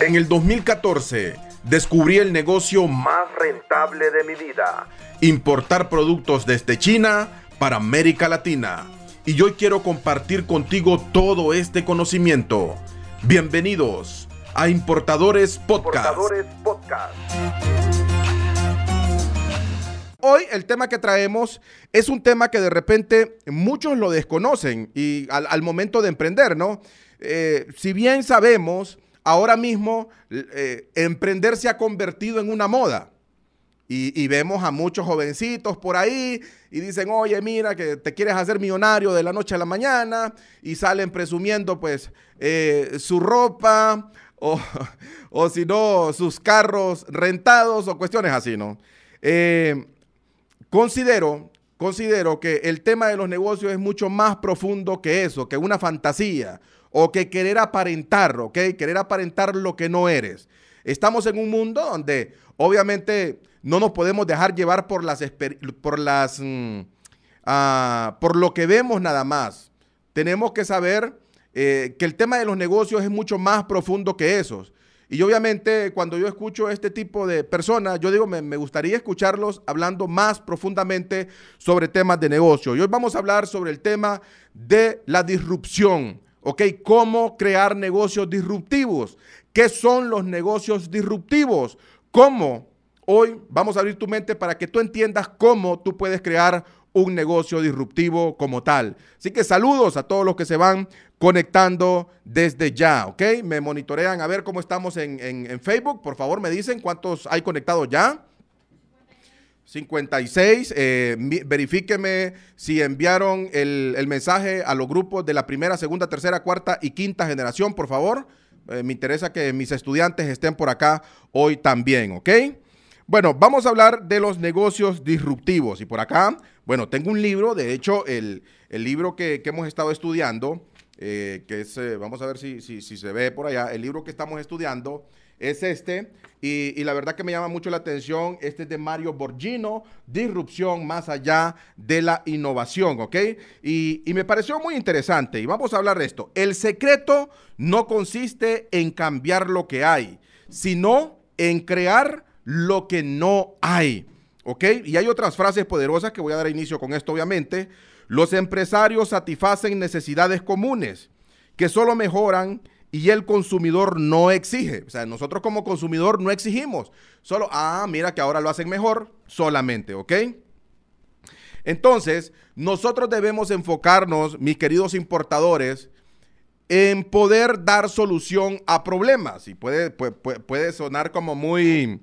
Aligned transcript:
En 0.00 0.16
el 0.16 0.26
2014 0.26 1.36
descubrí 1.64 2.16
el 2.16 2.32
negocio 2.32 2.86
más 2.88 3.28
rentable 3.38 4.10
de 4.10 4.24
mi 4.24 4.34
vida. 4.34 4.88
Importar 5.20 5.90
productos 5.90 6.46
desde 6.46 6.78
China 6.78 7.28
para 7.58 7.76
América 7.76 8.26
Latina. 8.26 8.86
Y 9.26 9.40
hoy 9.42 9.52
quiero 9.52 9.82
compartir 9.82 10.46
contigo 10.46 10.98
todo 11.12 11.52
este 11.52 11.84
conocimiento. 11.84 12.74
Bienvenidos 13.22 14.28
a 14.54 14.70
Importadores 14.70 15.58
Podcast. 15.58 16.16
Hoy 20.20 20.42
el 20.52 20.64
tema 20.64 20.88
que 20.88 20.98
traemos 20.98 21.60
es 21.92 22.08
un 22.08 22.22
tema 22.22 22.50
que 22.50 22.60
de 22.60 22.70
repente 22.70 23.38
muchos 23.46 23.98
lo 23.98 24.10
desconocen 24.10 24.90
y 24.94 25.28
al, 25.30 25.60
momento 25.60 26.00
de 26.00 26.08
emprender, 26.08 26.56
¿no? 26.56 26.80
Eh, 27.20 27.66
si 27.76 27.92
bien 27.92 28.22
sabemos 28.22 28.98
ahora 29.24 29.56
mismo 29.56 30.08
eh, 30.30 30.88
emprender 30.94 31.56
se 31.56 31.68
ha 31.68 31.76
convertido 31.76 32.40
en 32.40 32.50
una 32.50 32.68
moda. 32.68 33.10
Y, 33.94 34.26
vemos 34.26 34.64
a 34.64 34.70
muchos 34.70 35.04
jovencitos 35.04 35.76
por 35.76 35.96
ahí 35.96 36.40
y 36.70 36.80
dicen, 36.80 37.10
oye, 37.10 37.38
mira, 37.42 37.76
que 37.76 37.98
te 37.98 38.14
quieres 38.14 38.34
hacer 38.34 38.58
millonario 38.58 39.12
de 39.12 39.22
la 39.22 39.34
noche 39.34 39.54
a 39.54 39.58
la 39.58 39.66
mañana 39.66 40.32
y 40.62 40.76
salen 40.76 41.10
presumiendo 41.10 41.78
pues 41.78 42.10
eh, 42.38 42.96
su 42.98 43.20
ropa 43.20 44.10
o, 44.36 44.58
o 45.30 45.50
si 45.50 45.66
no, 45.66 46.10
sus 46.14 46.40
carros 46.40 47.04
rentados 47.06 47.86
o 47.86 47.98
cuestiones 47.98 48.32
así, 48.32 48.56
¿no? 48.56 48.78
Eh, 49.20 49.86
considero, 50.70 51.50
considero 51.76 52.40
que 52.40 52.62
el 52.64 52.80
tema 52.80 53.08
de 53.08 53.18
los 53.18 53.28
negocios 53.28 53.72
es 53.72 53.78
mucho 53.78 54.08
más 54.08 54.36
profundo 54.36 55.02
que 55.02 55.24
eso, 55.24 55.50
que 55.50 55.58
una 55.58 55.78
fantasía 55.78 56.62
o 56.92 57.10
que 57.10 57.30
querer 57.30 57.58
aparentar, 57.58 58.38
¿ok? 58.38 58.58
Querer 58.78 58.98
aparentar 58.98 59.56
lo 59.56 59.76
que 59.76 59.88
no 59.88 60.08
eres. 60.08 60.48
Estamos 60.84 61.26
en 61.26 61.38
un 61.38 61.50
mundo 61.50 61.80
donde 61.84 62.34
obviamente 62.56 63.40
no 63.62 63.80
nos 63.80 63.92
podemos 63.92 64.26
dejar 64.26 64.54
llevar 64.54 64.86
por 64.86 65.04
las, 65.04 65.22
por 65.80 65.98
las, 65.98 66.40
mm, 66.40 66.80
ah, 67.44 68.18
por 68.20 68.36
lo 68.36 68.52
que 68.52 68.66
vemos 68.66 69.00
nada 69.00 69.24
más. 69.24 69.70
Tenemos 70.12 70.52
que 70.52 70.64
saber 70.64 71.18
eh, 71.54 71.96
que 71.98 72.04
el 72.04 72.14
tema 72.14 72.38
de 72.38 72.44
los 72.44 72.56
negocios 72.56 73.02
es 73.02 73.10
mucho 73.10 73.38
más 73.38 73.64
profundo 73.64 74.16
que 74.16 74.38
esos. 74.38 74.72
Y 75.08 75.20
obviamente 75.20 75.92
cuando 75.92 76.16
yo 76.16 76.26
escucho 76.26 76.70
este 76.70 76.90
tipo 76.90 77.26
de 77.26 77.44
personas, 77.44 78.00
yo 78.00 78.10
digo, 78.10 78.26
me, 78.26 78.40
me, 78.40 78.56
gustaría 78.56 78.96
escucharlos 78.96 79.62
hablando 79.66 80.08
más 80.08 80.40
profundamente 80.40 81.28
sobre 81.58 81.86
temas 81.86 82.18
de 82.18 82.30
negocio. 82.30 82.74
Y 82.74 82.80
hoy 82.80 82.86
vamos 82.86 83.14
a 83.14 83.18
hablar 83.18 83.46
sobre 83.46 83.70
el 83.70 83.80
tema 83.80 84.22
de 84.54 85.02
la 85.06 85.22
disrupción. 85.22 86.20
¿Ok? 86.42 86.62
¿Cómo 86.84 87.36
crear 87.36 87.76
negocios 87.76 88.28
disruptivos? 88.28 89.16
¿Qué 89.52 89.68
son 89.68 90.10
los 90.10 90.24
negocios 90.24 90.90
disruptivos? 90.90 91.78
¿Cómo? 92.10 92.68
Hoy 93.06 93.40
vamos 93.48 93.76
a 93.76 93.80
abrir 93.80 93.96
tu 93.96 94.06
mente 94.06 94.34
para 94.34 94.56
que 94.56 94.66
tú 94.66 94.80
entiendas 94.80 95.28
cómo 95.28 95.80
tú 95.80 95.96
puedes 95.96 96.20
crear 96.20 96.64
un 96.92 97.14
negocio 97.14 97.60
disruptivo 97.60 98.36
como 98.36 98.62
tal. 98.62 98.96
Así 99.18 99.30
que 99.30 99.44
saludos 99.44 99.96
a 99.96 100.02
todos 100.02 100.24
los 100.24 100.36
que 100.36 100.44
se 100.44 100.56
van 100.56 100.88
conectando 101.18 102.08
desde 102.24 102.72
ya, 102.72 103.06
¿ok? 103.06 103.22
Me 103.44 103.60
monitorean 103.60 104.20
a 104.20 104.26
ver 104.26 104.42
cómo 104.42 104.60
estamos 104.60 104.96
en, 104.96 105.60
Facebook. 105.60 106.02
Por 106.02 106.16
favor, 106.16 106.40
me 106.40 106.50
dicen 106.50 106.80
cuántos 106.80 107.26
hay 107.30 107.42
conectados 107.42 107.88
ya. 107.88 108.24
56. 109.72 110.74
Eh, 110.76 111.16
verifíqueme 111.46 112.34
si 112.56 112.82
enviaron 112.82 113.48
el, 113.54 114.04
mensaje 114.06 114.62
a 114.62 114.74
los 114.74 114.86
grupos 114.86 115.24
de 115.24 115.32
la 115.32 115.46
primera, 115.46 115.78
segunda, 115.78 116.10
tercera, 116.10 116.42
cuarta 116.42 116.78
y 116.82 116.90
quinta 116.90 117.26
generación, 117.26 117.72
por 117.72 117.88
favor. 117.88 118.26
Eh, 118.68 118.82
me 118.82 118.92
interesa 118.92 119.32
que 119.32 119.50
mis 119.54 119.72
estudiantes 119.72 120.26
estén 120.26 120.54
por 120.54 120.68
acá 120.68 121.02
hoy 121.30 121.56
también, 121.56 122.12
¿ok? 122.12 122.28
Bueno, 123.06 123.32
vamos 123.32 123.64
a 123.64 123.70
hablar 123.70 124.02
de 124.06 124.20
los 124.20 124.38
negocios 124.38 125.04
disruptivos. 125.04 125.80
Y 125.80 125.86
por 125.86 126.00
acá, 126.00 126.36
bueno, 126.66 126.90
tengo 126.90 127.10
un 127.10 127.22
libro, 127.22 127.54
de 127.54 127.72
hecho, 127.72 128.04
el, 128.04 128.42
libro 128.68 129.16
que, 129.16 129.40
hemos 129.42 129.66
estado 129.66 129.90
estudiando, 129.90 130.68
eh, 130.98 131.44
que 131.48 131.62
es, 131.62 131.80
vamos 131.98 132.20
a 132.20 132.26
ver 132.26 132.36
si, 132.36 132.60
si 132.60 132.82
se 132.82 133.10
ve 133.10 133.30
por 133.30 133.46
allá, 133.46 133.72
el 133.72 133.80
libro 133.80 134.04
que 134.04 134.10
estamos 134.10 134.38
estudiando 134.38 135.06
es 135.38 135.62
este. 135.62 136.12
Y, 136.44 136.82
la 136.82 136.92
verdad 136.92 137.14
que 137.14 137.22
me 137.22 137.30
llama 137.30 137.46
mucho 137.46 137.70
la 137.70 137.76
atención. 137.76 138.36
Este 138.40 138.64
es 138.64 138.68
de 138.68 138.76
Mario 138.76 139.12
Borgino, 139.12 139.84
Disrupción 140.08 140.84
más 140.84 141.08
allá 141.08 141.54
de 141.76 142.02
la 142.02 142.22
innovación, 142.26 143.00
¿ok? 143.00 143.14
Y, 143.62 144.02
y 144.04 144.12
me 144.12 144.24
pareció 144.24 144.58
muy 144.58 144.74
interesante. 144.74 145.38
Y 145.38 145.46
vamos 145.46 145.72
a 145.72 145.76
hablar 145.76 146.00
de 146.00 146.04
esto. 146.04 146.32
El 146.34 146.56
secreto 146.56 147.30
no 147.56 147.86
consiste 147.86 148.66
en 148.72 148.90
cambiar 148.90 149.48
lo 149.48 149.68
que 149.68 149.84
hay, 149.84 150.18
sino 150.48 151.20
en 151.38 151.60
crear 151.60 152.24
lo 152.42 152.88
que 152.88 153.04
no 153.04 153.54
hay. 153.60 154.08
¿Ok? 154.42 154.64
Y 154.84 154.96
hay 154.96 155.06
otras 155.06 155.36
frases 155.36 155.64
poderosas 155.64 156.10
que 156.10 156.20
voy 156.20 156.32
a 156.32 156.36
dar 156.36 156.48
inicio 156.48 156.80
con 156.80 156.92
esto, 156.92 157.12
obviamente. 157.12 157.68
Los 158.08 158.32
empresarios 158.32 159.10
satisfacen 159.10 159.78
necesidades 159.78 160.42
comunes 160.42 161.08
que 161.54 161.68
solo 161.68 161.94
mejoran 161.94 162.60
y 162.92 163.08
el 163.08 163.24
consumidor 163.24 163.98
no 163.98 164.30
exige. 164.30 164.84
O 164.86 164.90
sea, 164.90 165.06
nosotros 165.06 165.42
como 165.42 165.64
consumidor 165.64 166.20
no 166.20 166.30
exigimos. 166.30 166.92
Solo, 167.22 167.48
ah, 167.50 167.86
mira 167.88 168.14
que 168.14 168.20
ahora 168.20 168.40
lo 168.40 168.50
hacen 168.50 168.68
mejor, 168.68 169.10
solamente, 169.26 169.94
¿ok? 169.94 170.12
Entonces, 171.64 172.32
nosotros 172.54 173.08
debemos 173.08 173.50
enfocarnos, 173.50 174.38
mis 174.38 174.58
queridos 174.58 174.92
importadores, 174.92 175.88
en 176.68 177.02
poder 177.04 177.64
dar 177.64 177.88
solución 177.88 178.60
a 178.66 178.84
problemas. 178.84 179.48
Y 179.48 179.54
puede, 179.54 179.90
puede, 179.90 180.72
sonar 180.72 181.12
como 181.12 181.34
muy, 181.34 181.98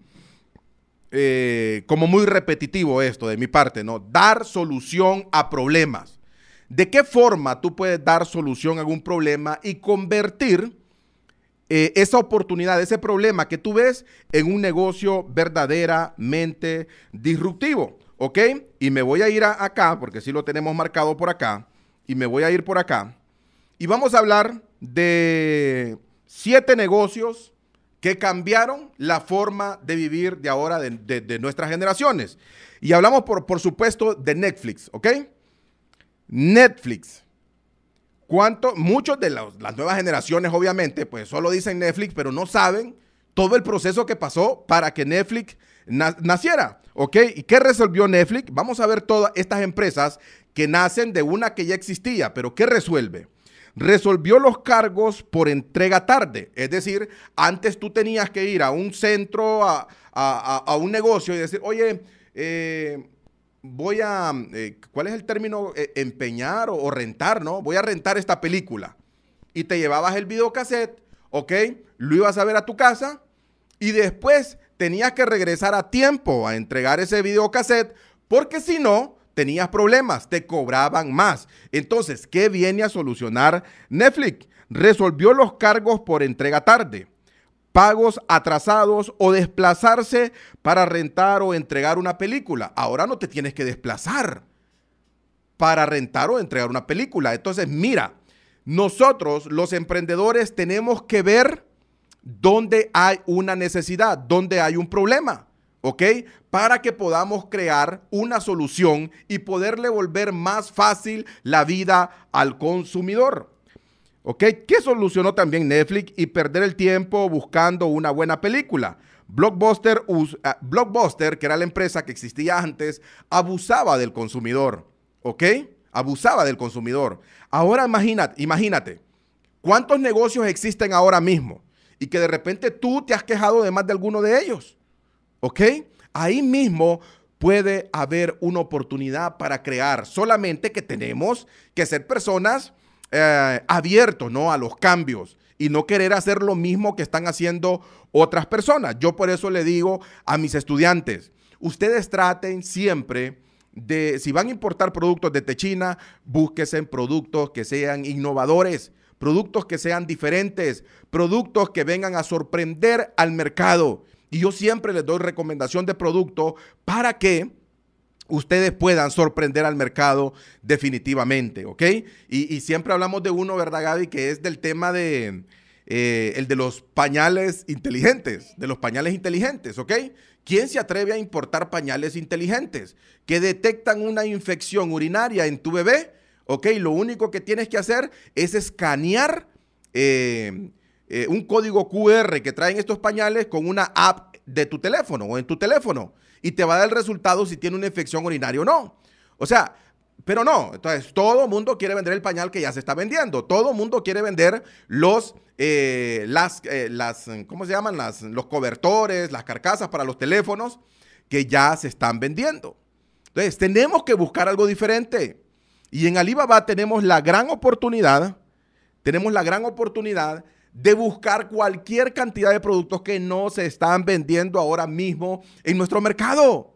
eh, 1.12 1.84
como 1.86 2.08
muy 2.08 2.26
repetitivo 2.26 3.04
esto 3.04 3.28
de 3.28 3.38
mi 3.38 3.46
parte, 3.46 3.84
¿no? 3.84 4.00
Dar 4.00 4.44
solución 4.44 5.28
a 5.32 5.52
problemas. 5.52 6.20
¿De 6.68 6.90
qué 6.90 7.04
forma 7.04 7.62
tú 7.62 7.76
puedes 7.76 8.04
dar 8.04 8.26
solución 8.26 8.78
a 8.78 8.82
algún 8.82 9.02
problema 9.02 9.60
y 9.62 9.76
convertir 9.76 10.79
eh, 11.69 11.94
esa 11.96 12.18
oportunidad, 12.18 12.81
ese 12.81 12.97
problema 12.97 13.47
que 13.47 13.59
tú 13.59 13.74
ves 13.74 14.06
en 14.31 14.52
un 14.52 14.59
negocio 14.59 15.24
verdaderamente 15.30 16.88
disruptivo. 17.12 18.00
¿Ok? 18.18 18.38
Y 18.80 18.90
me 18.90 19.02
voy 19.02 19.22
a 19.22 19.30
ir 19.30 19.46
acá, 19.46 19.97
porque 19.97 20.19
sí 20.19 20.34
lo 20.34 20.44
tenemos 20.44 20.75
marcado 20.75 21.16
por 21.16 21.30
acá, 21.30 21.68
y 22.06 22.16
me 22.16 22.25
voy 22.25 22.44
a 22.44 22.52
ir 22.52 22.66
por 22.66 22.78
acá. 22.78 23.16
Y 23.78 23.88
vamos 23.88 24.13
a 24.13 24.19
hablar 24.19 24.62
de 24.81 25.97
siete 26.25 26.75
negocios 26.75 27.53
que 28.01 28.18
cambiaron 28.18 28.91
la 28.97 29.22
forma 29.22 29.80
de 29.84 29.96
vivir 29.96 30.38
de 30.38 30.50
ahora 30.50 30.80
de, 30.80 31.40
nuestras 31.40 31.69
generaciones. 31.69 32.38
Y 32.81 32.94
hablamos, 32.94 33.24
por, 33.24 33.46
por 33.46 33.59
supuesto, 33.59 34.16
de 34.16 34.36
Netflix, 34.36 34.90
¿ok? 34.91 35.07
Netflix. 36.28 37.24
¿Cuánto? 38.30 38.76
Muchos 38.76 39.20
de 39.20 39.32
las 39.32 39.76
nuevas 39.76 39.96
generaciones, 39.96 40.54
obviamente, 40.54 41.08
pues 41.08 41.28
solo 41.28 41.50
dicen 41.50 41.80
Netflix, 41.80 42.14
pero 42.14 42.32
no 42.32 42.46
saben 42.46 42.96
todo 43.34 43.56
el 43.56 43.64
proceso 43.64 44.06
que 44.06 44.16
pasó 44.16 44.66
para 44.68 44.94
que 44.94 45.04
Netflix 45.04 45.58
naciera. 45.88 46.80
¿Ok? 46.94 47.18
¿Y 47.36 47.42
qué 47.42 47.60
resolvió 47.60 48.08
Netflix? 48.08 48.54
Vamos 48.54 48.80
a 48.80 48.86
ver 48.86 49.02
todas 49.02 49.32
estas 49.34 49.64
empresas 49.64 50.20
que 50.54 50.68
nacen 50.68 51.12
de 51.12 51.24
una 51.24 51.56
que 51.56 51.66
ya 51.66 51.74
existía, 51.74 52.36
pero 52.36 52.54
¿qué 52.54 52.68
resuelve? 52.68 53.28
Resolvió 53.76 54.38
los 54.38 54.60
cargos 54.60 55.24
por 55.24 55.50
entrega 55.50 56.06
tarde. 56.06 56.52
Es 56.54 56.70
decir, 56.70 57.10
antes 57.36 57.80
tú 57.80 57.90
tenías 57.90 58.30
que 58.30 58.46
ir 58.46 58.62
a 58.62 58.70
un 58.70 58.94
centro, 58.94 59.64
a, 59.64 59.88
a 60.14 60.76
un 60.76 60.92
negocio 60.92 61.34
y 61.34 61.38
decir, 61.40 61.62
oye, 61.64 62.04
eh, 62.36 63.10
voy 63.62 64.02
a, 64.02 64.31
eh, 64.53 64.80
¿cuál 64.92 65.08
es 65.08 65.14
el 65.14 65.25
término? 65.25 65.74
Eh, 65.75 65.92
empeñar 65.96 66.70
o, 66.70 66.90
rentar, 66.92 67.44
¿no? 67.44 67.62
Voy 67.62 67.75
a 67.75 67.81
rentar 67.81 68.18
esta 68.18 68.42
película. 68.42 68.96
Y 69.53 69.66
te 69.66 69.80
llevabas 69.80 70.16
el 70.16 70.25
videocassette, 70.25 71.02
¿ok? 71.31 71.52
Lo 71.98 72.16
ibas 72.16 72.38
a 72.38 72.46
ver 72.46 72.56
a 72.56 72.66
tu 72.66 72.78
casa 72.78 73.22
y 73.80 73.92
después 73.92 74.57
tenías 74.78 75.13
que 75.13 75.25
regresar 75.25 75.74
a 75.74 75.89
tiempo 75.89 76.48
a 76.48 76.56
entregar 76.56 77.00
ese 77.00 77.22
videocassette 77.22 77.95
porque 78.28 78.62
si 78.62 78.80
no, 78.80 79.18
tenías 79.34 79.69
problemas, 79.69 80.30
te 80.30 80.45
cobraban 80.45 81.12
más. 81.12 81.48
Entonces, 81.72 82.28
¿qué 82.28 82.50
viene 82.50 82.84
a 82.84 82.89
solucionar 82.89 83.63
Netflix? 83.89 84.48
Resolvió 84.69 85.34
los 85.34 85.54
cargos 85.54 86.01
por 86.01 86.22
entrega 86.22 86.62
tarde 86.62 87.07
pagos 87.71 88.19
atrasados 88.27 89.13
o 89.18 89.31
desplazarse 89.31 90.33
para 90.62 90.86
rentar 90.86 91.42
o 91.42 91.54
entregar 91.54 91.98
una 91.98 92.18
película. 92.18 92.74
Ahora 92.75 93.07
no 93.07 93.18
te 93.18 93.27
tienes 93.27 93.54
que 93.54 93.66
desplazar 93.66 94.44
para 95.57 95.86
rentar 95.86 96.30
o 96.30 96.39
entregar 96.39 96.69
una 96.69 96.88
película. 96.88 97.33
Entonces, 97.33 97.68
mira, 97.68 98.13
nosotros 98.66 99.45
los 99.48 99.74
emprendedores 99.74 100.56
tenemos 100.56 101.04
que 101.04 101.21
ver 101.21 101.66
dónde 102.21 102.89
hay 102.94 103.19
una 103.25 103.56
necesidad, 103.56 104.18
dónde 104.18 104.62
hay 104.62 104.75
un 104.75 104.88
problema, 104.88 105.48
¿ok? 105.81 106.04
Para 106.50 106.81
que 106.81 106.92
podamos 106.92 107.45
crear 107.50 108.01
una 108.10 108.39
solución 108.39 109.12
y 109.27 109.39
poderle 109.39 109.89
volver 109.89 110.33
más 110.33 110.72
fácil 110.72 111.25
la 111.44 111.65
vida 111.65 112.27
al 112.31 112.57
consumidor. 112.57 113.51
¿Ok? 114.24 114.44
¿Qué 114.68 114.81
solucionó 114.81 115.33
también 115.33 115.68
Netflix 115.68 116.13
y 116.18 116.27
perder 116.27 116.63
el 116.63 116.75
tiempo 116.75 117.30
buscando 117.30 117.88
una 117.88 118.12
buena 118.12 118.42
película? 118.42 118.98
Blockbuster, 119.27 120.04
ah, 120.44 120.57
Blockbuster, 120.62 121.38
que 121.38 121.45
era 121.45 121.56
la 121.56 121.63
empresa 121.63 122.04
que 122.04 122.12
existía 122.12 122.57
antes, 122.57 123.01
abusaba 123.30 123.98
del 123.98 124.12
consumidor. 124.12 124.88
¿Ok? 125.21 125.44
Abusaba 125.92 126.45
del 126.45 126.57
consumidor. 126.57 127.21
Ahora 127.50 127.86
imagínate, 127.86 128.42
imagínate, 128.42 129.01
¿cuántos 129.62 130.00
negocios 130.00 130.48
existen 130.48 130.94
ahora 130.94 131.22
mismo? 131.22 131.63
Y 132.00 132.07
que 132.07 132.19
de 132.19 132.27
repente 132.27 132.72
tú 132.72 133.04
te 133.06 133.13
has 133.13 133.24
quejado 133.24 133.63
de 133.63 133.72
más 133.72 133.86
de 133.86 133.94
alguno 133.94 134.22
de 134.22 134.42
ellos. 134.42 134.77
¿Ok? 135.42 135.62
Ahí 136.13 136.42
mismo 136.42 137.01
puede 137.38 137.89
haber 137.94 138.38
una 138.42 138.60
oportunidad 138.60 139.38
para 139.38 139.63
crear. 139.63 140.06
Solamente 140.06 140.72
que 140.72 140.81
tenemos 140.81 141.48
que 141.74 141.86
ser 141.86 142.06
personas 142.06 142.74
eh, 143.12 143.62
abiertos 143.68 144.32
¿no? 144.32 144.52
a 144.52 144.58
los 144.58 144.76
cambios 144.76 145.38
y 145.58 145.70
no 145.70 145.86
querer 145.86 146.14
hacer 146.14 146.42
lo 146.42 146.56
mismo 146.56 146.96
que 146.96 147.04
están 147.04 147.28
haciendo 147.28 147.82
otras 148.12 148.46
personas. 148.46 148.98
Yo 149.00 149.16
por 149.16 149.30
eso 149.30 149.50
le 149.50 149.64
digo 149.64 150.00
a 150.26 150.38
mis 150.38 150.56
estudiantes, 150.56 151.32
ustedes 151.60 152.10
traten 152.10 152.64
siempre 152.64 153.40
de, 153.74 154.20
si 154.20 154.32
van 154.32 154.48
a 154.48 154.52
importar 154.52 154.94
productos 154.94 155.32
de 155.32 155.56
China, 155.56 155.98
búsquense 156.24 156.78
en 156.78 156.86
productos 156.86 157.52
que 157.52 157.66
sean 157.66 158.06
innovadores, 158.06 158.92
productos 159.18 159.66
que 159.66 159.78
sean 159.78 160.08
diferentes, 160.08 160.84
productos 161.10 161.72
que 161.72 161.84
vengan 161.84 162.16
a 162.16 162.24
sorprender 162.24 163.14
al 163.18 163.32
mercado. 163.32 164.06
Y 164.32 164.40
yo 164.40 164.52
siempre 164.52 164.94
les 164.94 165.06
doy 165.06 165.20
recomendación 165.20 165.86
de 165.86 165.94
producto 165.96 166.56
para 166.86 167.18
que 167.18 167.52
ustedes 168.30 168.72
puedan 168.72 169.12
sorprender 169.12 169.66
al 169.66 169.76
mercado 169.76 170.34
definitivamente, 170.62 171.66
¿ok? 171.66 171.84
Y, 172.30 172.62
siempre 172.62 172.94
hablamos 172.94 173.24
de 173.24 173.30
uno, 173.30 173.56
¿verdad, 173.56 173.84
Gaby? 173.84 174.08
Que 174.08 174.30
es 174.30 174.42
del 174.42 174.60
tema 174.60 174.92
de, 174.92 175.44
eh, 175.86 176.34
el 176.36 176.48
de 176.48 176.56
los 176.56 176.81
pañales 176.81 177.66
inteligentes, 177.68 178.54
de 178.58 178.68
los 178.68 178.78
pañales 178.78 179.14
inteligentes, 179.14 179.78
¿ok? 179.78 179.94
¿Quién 180.44 180.68
se 180.68 180.80
atreve 180.80 181.14
a 181.14 181.18
importar 181.18 181.70
pañales 181.70 182.16
inteligentes 182.16 182.96
que 183.26 183.40
detectan 183.40 184.02
una 184.02 184.26
infección 184.26 184.92
urinaria 184.92 185.46
en 185.46 185.60
tu 185.60 185.72
bebé? 185.72 186.14
¿Ok? 186.46 186.66
Lo 186.78 186.90
único 186.90 187.30
que 187.30 187.42
tienes 187.42 187.70
que 187.70 187.78
hacer 187.78 188.10
es 188.34 188.56
escanear 188.56 189.48
eh, 189.94 190.72
eh, 191.08 191.28
un 191.30 191.44
código 191.44 191.88
QR 191.88 192.42
que 192.42 192.52
traen 192.52 192.78
estos 192.80 192.98
pañales 192.98 193.46
con 193.46 193.68
una 193.68 193.92
app 193.94 194.38
de 194.48 194.66
tu 194.66 194.80
teléfono 194.80 195.25
o 195.25 195.38
en 195.38 195.46
tu 195.46 195.58
teléfono 195.58 196.14
y 196.41 196.51
te 196.51 196.63
va 196.63 196.75
a 196.75 196.77
dar 196.80 196.89
el 196.89 196.95
resultado 196.95 197.45
si 197.45 197.57
tiene 197.57 197.75
una 197.75 197.88
infección 197.88 198.25
urinaria 198.25 198.62
o 198.62 198.65
no. 198.65 198.95
O 199.38 199.45
sea, 199.45 199.75
pero 200.25 200.44
no, 200.44 200.71
entonces 200.74 201.13
todo 201.13 201.47
mundo 201.47 201.77
quiere 201.77 201.95
vender 201.95 202.13
el 202.13 202.21
pañal 202.21 202.51
que 202.51 202.62
ya 202.62 202.71
se 202.71 202.80
está 202.80 202.94
vendiendo. 202.94 203.45
Todo 203.45 203.74
mundo 203.74 204.03
quiere 204.03 204.21
vender 204.21 204.63
los, 204.88 205.36
eh, 205.57 206.25
las, 206.27 206.62
eh, 206.65 206.88
las, 206.89 207.25
¿cómo 207.47 207.65
se 207.65 207.71
llaman? 207.71 207.97
Los 208.33 208.45
cobertores, 208.47 209.31
las 209.31 209.44
carcasas 209.44 209.88
para 209.88 210.03
los 210.03 210.18
teléfonos 210.18 210.80
que 211.30 211.45
ya 211.45 211.75
se 211.77 211.88
están 211.88 212.19
vendiendo. 212.19 212.75
Entonces, 213.27 213.57
tenemos 213.57 214.03
que 214.03 214.13
buscar 214.13 214.50
algo 214.50 214.68
diferente. 214.68 215.41
Y 215.91 216.07
en 216.07 216.18
Alibaba 216.18 216.65
tenemos 216.65 217.03
la 217.03 217.21
gran 217.21 217.50
oportunidad, 217.50 218.38
tenemos 219.01 219.31
la 219.33 219.44
gran 219.44 219.65
oportunidad 219.65 220.44
de 220.81 220.94
buscar 220.94 221.50
cualquier 221.50 222.14
cantidad 222.14 222.52
de 222.52 222.60
productos 222.60 223.02
que 223.02 223.20
no 223.20 223.50
se 223.50 223.66
están 223.66 224.06
vendiendo 224.06 224.60
ahora 224.60 224.88
mismo 224.88 225.42
en 225.64 225.78
nuestro 225.78 226.00
mercado. 226.00 226.74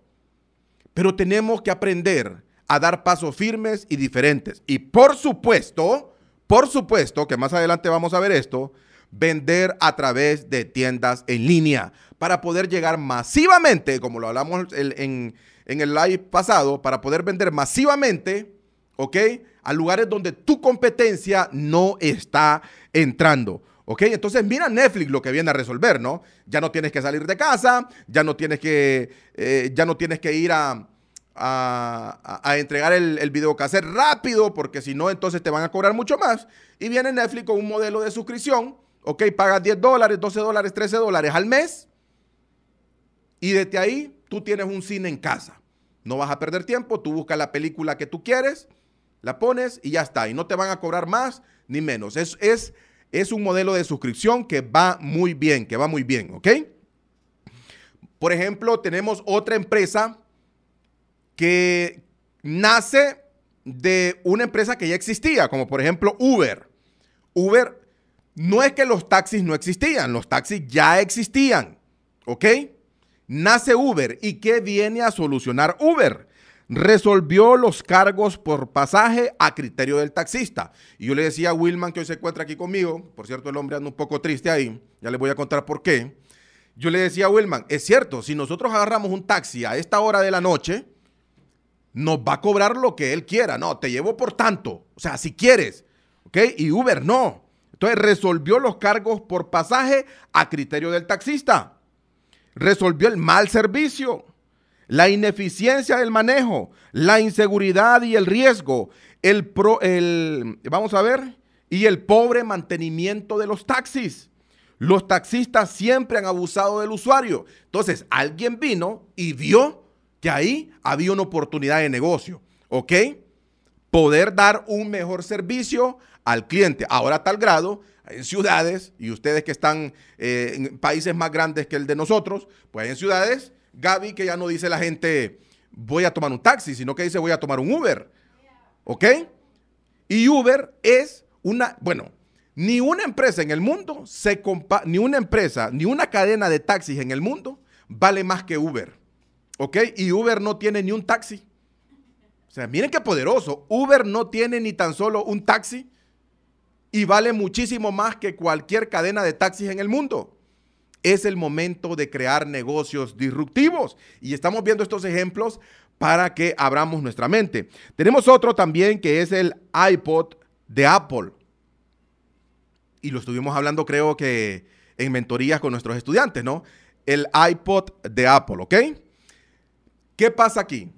Pero 0.94 1.16
tenemos 1.16 1.62
que 1.62 1.72
aprender 1.72 2.44
a 2.68 2.80
dar 2.80 3.04
pasos 3.04 3.36
firmes 3.36 3.86
y 3.90 3.96
diferentes. 3.96 4.62
Y 4.68 4.80
por 4.80 5.16
supuesto, 5.16 6.16
por 6.48 6.68
supuesto, 6.68 7.28
que 7.28 7.38
más 7.38 7.54
adelante 7.54 7.88
vamos 7.88 8.14
a 8.14 8.20
ver 8.20 8.32
esto, 8.32 8.74
vender 9.10 9.78
a 9.80 9.96
través 9.96 10.50
de 10.50 10.66
tiendas 10.66 11.24
en 11.28 11.48
línea 11.48 11.94
para 12.18 12.42
poder 12.42 12.68
llegar 12.68 12.98
masivamente, 12.98 14.00
como 14.00 14.20
lo 14.20 14.28
hablamos 14.28 14.68
en, 14.74 15.36
en 15.66 15.82
el 15.82 15.94
live 15.94 16.20
pasado, 16.20 16.82
para 16.82 17.00
poder 17.00 17.24
vender 17.24 17.52
masivamente, 17.52 18.54
¿ok? 18.98 19.18
A 19.62 19.72
lugares 19.72 20.10
donde 20.10 20.34
tu 20.34 20.60
competencia 20.60 21.48
no 21.54 21.96
está 22.02 22.62
entrando. 22.92 23.62
¿Ok? 23.86 24.04
Entonces 24.04 24.44
mira 24.46 24.70
Netflix 24.70 25.12
lo 25.12 25.22
que 25.22 25.32
viene 25.32 25.50
a 25.50 25.54
resolver, 25.54 26.00
¿no? 26.00 26.24
Ya 26.46 26.62
no 26.62 26.72
tienes 26.72 26.92
que 26.92 27.02
salir 27.02 27.26
de 27.26 27.36
casa, 27.36 27.90
ya 28.08 28.24
no 28.24 28.36
tienes 28.36 28.60
que, 28.60 29.12
eh, 29.34 29.72
ya 29.74 29.86
no 29.86 29.98
tienes 29.98 30.20
que 30.20 30.34
ir 30.34 30.52
a, 30.54 30.88
a, 31.36 32.58
entregar 32.58 32.94
el, 32.94 33.18
el 33.20 33.32
videocassette 33.32 33.84
rápido, 33.84 34.54
porque 34.54 34.82
si 34.82 34.94
no, 34.94 35.10
entonces 35.10 35.42
te 35.42 35.50
van 35.50 35.64
a 35.64 35.72
cobrar 35.72 35.94
mucho 35.94 36.18
más. 36.18 36.48
Y 36.80 36.90
viene 36.90 37.12
Netflix 37.12 37.46
con 37.46 37.58
un 37.58 37.68
modelo 37.68 38.02
de 38.02 38.12
suscripción, 38.12 38.78
¿ok? 39.04 39.24
Pagas 39.36 39.64
10 39.64 39.82
dólares, 39.82 40.20
12 40.20 40.40
dólares, 40.40 40.74
13 40.74 40.98
dólares 40.98 41.32
al 41.34 41.46
mes. 41.46 41.88
Y 43.40 43.52
desde 43.52 43.78
ahí 43.78 44.18
tú 44.30 44.42
tienes 44.42 44.66
un 44.66 44.82
cine 44.82 45.10
en 45.10 45.18
casa. 45.18 45.60
No 46.04 46.18
vas 46.18 46.30
a 46.30 46.40
perder 46.40 46.64
tiempo, 46.64 47.00
tú 47.02 47.14
buscas 47.14 47.38
la 47.38 47.52
película 47.52 47.98
que 47.98 48.06
tú 48.06 48.24
quieres, 48.24 48.68
la 49.22 49.40
pones 49.40 49.80
y 49.84 49.92
ya 49.92 50.02
está. 50.02 50.28
Y 50.30 50.34
no 50.34 50.48
te 50.48 50.56
van 50.56 50.70
a 50.70 50.80
cobrar 50.80 51.08
más 51.08 51.42
ni 51.68 51.82
menos. 51.82 52.18
Es, 52.18 52.38
es 52.42 52.74
es 53.14 53.32
un 53.32 53.44
modelo 53.44 53.74
de 53.74 53.84
suscripción 53.84 54.46
que 54.46 54.62
va 54.62 54.98
muy 55.00 55.34
bien, 55.34 55.66
que 55.66 55.78
va 55.78 55.88
muy 55.88 56.04
bien, 56.04 56.32
¿ok? 56.34 56.48
Por 58.20 58.34
ejemplo, 58.34 58.80
tenemos 58.80 59.22
otra 59.26 59.56
empresa 59.56 60.20
que 61.36 62.02
nace 62.42 63.22
de 63.64 64.20
una 64.24 64.44
empresa 64.44 64.78
que 64.78 64.88
ya 64.88 64.96
existía, 64.96 65.48
como 65.48 65.68
por 65.68 65.80
ejemplo 65.80 66.16
Uber. 66.20 66.68
Uber 67.34 67.80
no 68.36 68.64
es 68.64 68.74
que 68.74 68.86
los 68.86 69.08
taxis 69.08 69.44
no 69.44 69.54
existían, 69.54 70.12
los 70.12 70.28
taxis 70.28 70.68
ya 70.68 71.00
existían, 71.00 71.78
¿ok? 72.26 72.46
Nace 73.28 73.76
Uber 73.76 74.18
y 74.22 74.36
¿qué 74.36 74.60
viene 74.60 75.02
a 75.02 75.12
solucionar 75.12 75.78
Uber? 75.80 76.28
Resolvió 76.70 77.56
los 77.58 77.84
cargos 77.84 78.38
por 78.38 78.72
pasaje 78.72 79.34
a 79.40 79.54
criterio 79.54 79.98
del 79.98 80.12
taxista. 80.12 80.72
Y 80.98 81.08
yo 81.08 81.16
le 81.16 81.24
decía 81.24 81.50
a 81.50 81.54
Wilman, 81.54 81.92
que 81.92 82.00
hoy 82.00 82.06
se 82.06 82.14
encuentra 82.14 82.44
aquí 82.44 82.56
conmigo, 82.56 83.12
por 83.16 83.28
cierto, 83.28 83.50
el 83.50 83.58
hombre 83.58 83.78
anda 83.78 83.90
un 83.90 83.96
poco 83.96 84.22
triste 84.22 84.50
ahí, 84.50 84.82
ya 85.02 85.12
le 85.12 85.18
voy 85.18 85.30
a 85.30 85.36
contar 85.36 85.66
por 85.66 85.82
qué. 85.82 86.18
Yo 86.76 86.90
le 86.90 87.00
decía 87.00 87.26
a 87.26 87.30
Wilman, 87.30 87.66
es 87.70 87.86
cierto, 87.86 88.24
si 88.24 88.34
nosotros 88.34 88.74
agarramos 88.74 89.12
un 89.12 89.26
taxi 89.26 89.66
a 89.66 89.78
esta 89.78 90.00
hora 90.00 90.22
de 90.22 90.32
la 90.32 90.42
noche, 90.42 90.86
nos 91.94 92.20
va 92.20 92.34
a 92.34 92.42
cobrar 92.42 92.76
lo 92.76 92.96
que 92.96 93.14
él 93.14 93.26
quiera. 93.26 93.58
No, 93.58 93.78
te 93.78 93.92
llevo 93.92 94.18
por 94.18 94.34
tanto, 94.34 94.88
o 94.96 95.00
sea, 95.00 95.18
si 95.18 95.34
quieres, 95.34 95.86
¿ok? 96.26 96.38
Y 96.58 96.72
Uber 96.72 97.06
no. 97.06 97.44
Entonces 97.74 98.00
resolvió 98.00 98.60
los 98.60 98.78
cargos 98.78 99.22
por 99.22 99.50
pasaje 99.50 100.06
a 100.32 100.50
criterio 100.50 100.90
del 100.90 101.06
taxista. 101.06 101.80
Resolvió 102.56 103.08
el 103.08 103.18
mal 103.18 103.50
servicio 103.50 104.33
la 104.88 105.10
ineficiencia 105.10 105.98
del 105.98 106.12
manejo, 106.12 106.72
la 106.92 107.20
inseguridad 107.20 108.02
y 108.04 108.16
el 108.16 108.26
riesgo, 108.26 108.90
el, 109.22 109.52
el, 109.82 110.60
vamos 110.70 110.94
a 110.94 111.02
ver, 111.02 111.38
y 111.70 111.86
el 111.86 112.04
pobre 112.04 112.44
mantenimiento 112.44 113.38
de 113.38 113.48
los 113.48 113.66
taxis. 113.66 114.30
Los 114.78 115.08
taxistas 115.08 115.72
siempre 115.72 116.18
han 116.18 116.26
abusado 116.26 116.82
del 116.82 116.92
usuario. 116.92 117.46
Entonces, 117.66 118.06
alguien 118.10 118.60
vino 118.60 119.08
y 119.16 119.34
vio 119.34 119.84
que 120.20 120.30
ahí 120.30 120.72
había 120.84 121.12
una 121.12 121.22
oportunidad 121.22 121.80
de 121.80 121.90
negocio, 121.90 122.42
¿ok? 122.70 122.94
Poder 123.90 124.36
dar 124.36 124.66
un 124.68 124.90
mejor 124.90 125.24
servicio 125.24 125.98
al 126.26 126.48
cliente. 126.48 126.86
Ahora 126.90 127.18
a 127.18 127.24
tal 127.24 127.38
grado, 127.38 127.82
en 128.08 128.24
ciudades, 128.24 128.94
y 129.00 129.12
ustedes 129.12 129.44
que 129.44 129.52
están 129.52 129.94
eh, 130.18 130.54
en 130.56 130.78
países 130.78 131.16
más 131.16 131.32
grandes 131.32 131.68
que 131.68 131.76
el 131.76 131.88
de 131.88 131.96
nosotros, 131.96 132.48
pues 132.72 132.90
en 132.90 132.96
ciudades 132.96 133.54
Gaby, 133.74 134.14
que 134.14 134.26
ya 134.26 134.38
no 134.38 134.48
dice 134.48 134.70
la 134.70 134.80
gente 134.80 135.40
voy 135.72 136.06
a 136.06 136.14
tomar 136.14 136.32
un 136.32 136.42
taxi, 136.42 136.76
sino 136.76 136.96
que 136.96 137.04
dice 137.04 137.18
voy 137.18 137.32
a 137.32 137.40
tomar 137.40 137.60
un 137.60 137.72
Uber. 137.72 138.12
¿Ok? 138.84 139.06
Y 140.08 140.28
Uber 140.28 140.74
es 140.84 141.26
una, 141.42 141.78
bueno, 141.82 142.12
ni 142.56 142.80
una 142.80 143.04
empresa 143.04 143.42
en 143.42 143.52
el 143.52 143.62
mundo 143.62 144.06
se 144.06 144.42
compa 144.42 144.84
ni 144.86 144.98
una 144.98 145.18
empresa, 145.18 145.70
ni 145.72 145.86
una 145.86 146.10
cadena 146.10 146.50
de 146.50 146.60
taxis 146.60 147.00
en 147.00 147.12
el 147.12 147.22
mundo 147.22 147.60
vale 147.88 148.24
más 148.24 148.44
que 148.44 148.58
Uber. 148.58 148.94
¿Ok? 149.58 149.78
Y 149.98 150.12
Uber 150.12 150.42
no 150.42 150.58
tiene 150.58 150.84
ni 150.84 150.92
un 150.92 151.06
taxi. 151.06 151.44
O 152.48 152.52
sea, 152.52 152.68
miren 152.68 152.92
qué 152.92 153.02
poderoso. 153.02 153.66
Uber 153.70 154.06
no 154.06 154.28
tiene 154.28 154.60
ni 154.60 154.74
tan 154.74 154.94
solo 154.94 155.24
un 155.24 155.44
taxi 155.44 155.90
y 156.92 157.06
vale 157.06 157.34
muchísimo 157.34 157.92
más 157.92 158.18
que 158.18 158.36
cualquier 158.36 158.90
cadena 158.90 159.24
de 159.24 159.34
taxis 159.34 159.70
en 159.70 159.80
el 159.80 159.90
mundo 159.90 160.38
es 161.04 161.26
el 161.26 161.36
momento 161.36 161.96
de 161.96 162.10
crear 162.10 162.48
negocios 162.48 163.18
disruptivos. 163.18 163.98
Y 164.22 164.34
estamos 164.34 164.64
viendo 164.64 164.84
estos 164.84 165.06
ejemplos 165.06 165.60
para 165.98 166.34
que 166.34 166.56
abramos 166.58 167.04
nuestra 167.04 167.28
mente. 167.28 167.70
Tenemos 167.96 168.28
otro 168.28 168.56
también 168.56 169.00
que 169.00 169.22
es 169.22 169.32
el 169.32 169.56
iPod 169.92 170.36
de 170.68 170.88
Apple. 170.88 171.32
Y 173.02 173.12
lo 173.12 173.20
estuvimos 173.20 173.56
hablando 173.56 173.86
creo 173.86 174.18
que 174.18 174.66
en 174.98 175.12
mentorías 175.12 175.60
con 175.60 175.72
nuestros 175.72 175.98
estudiantes, 175.98 176.44
¿no? 176.44 176.64
El 177.06 177.28
iPod 177.50 177.92
de 178.04 178.28
Apple, 178.28 178.58
¿ok? 178.60 178.76
¿Qué 180.16 180.32
pasa 180.32 180.62
aquí? 180.62 180.92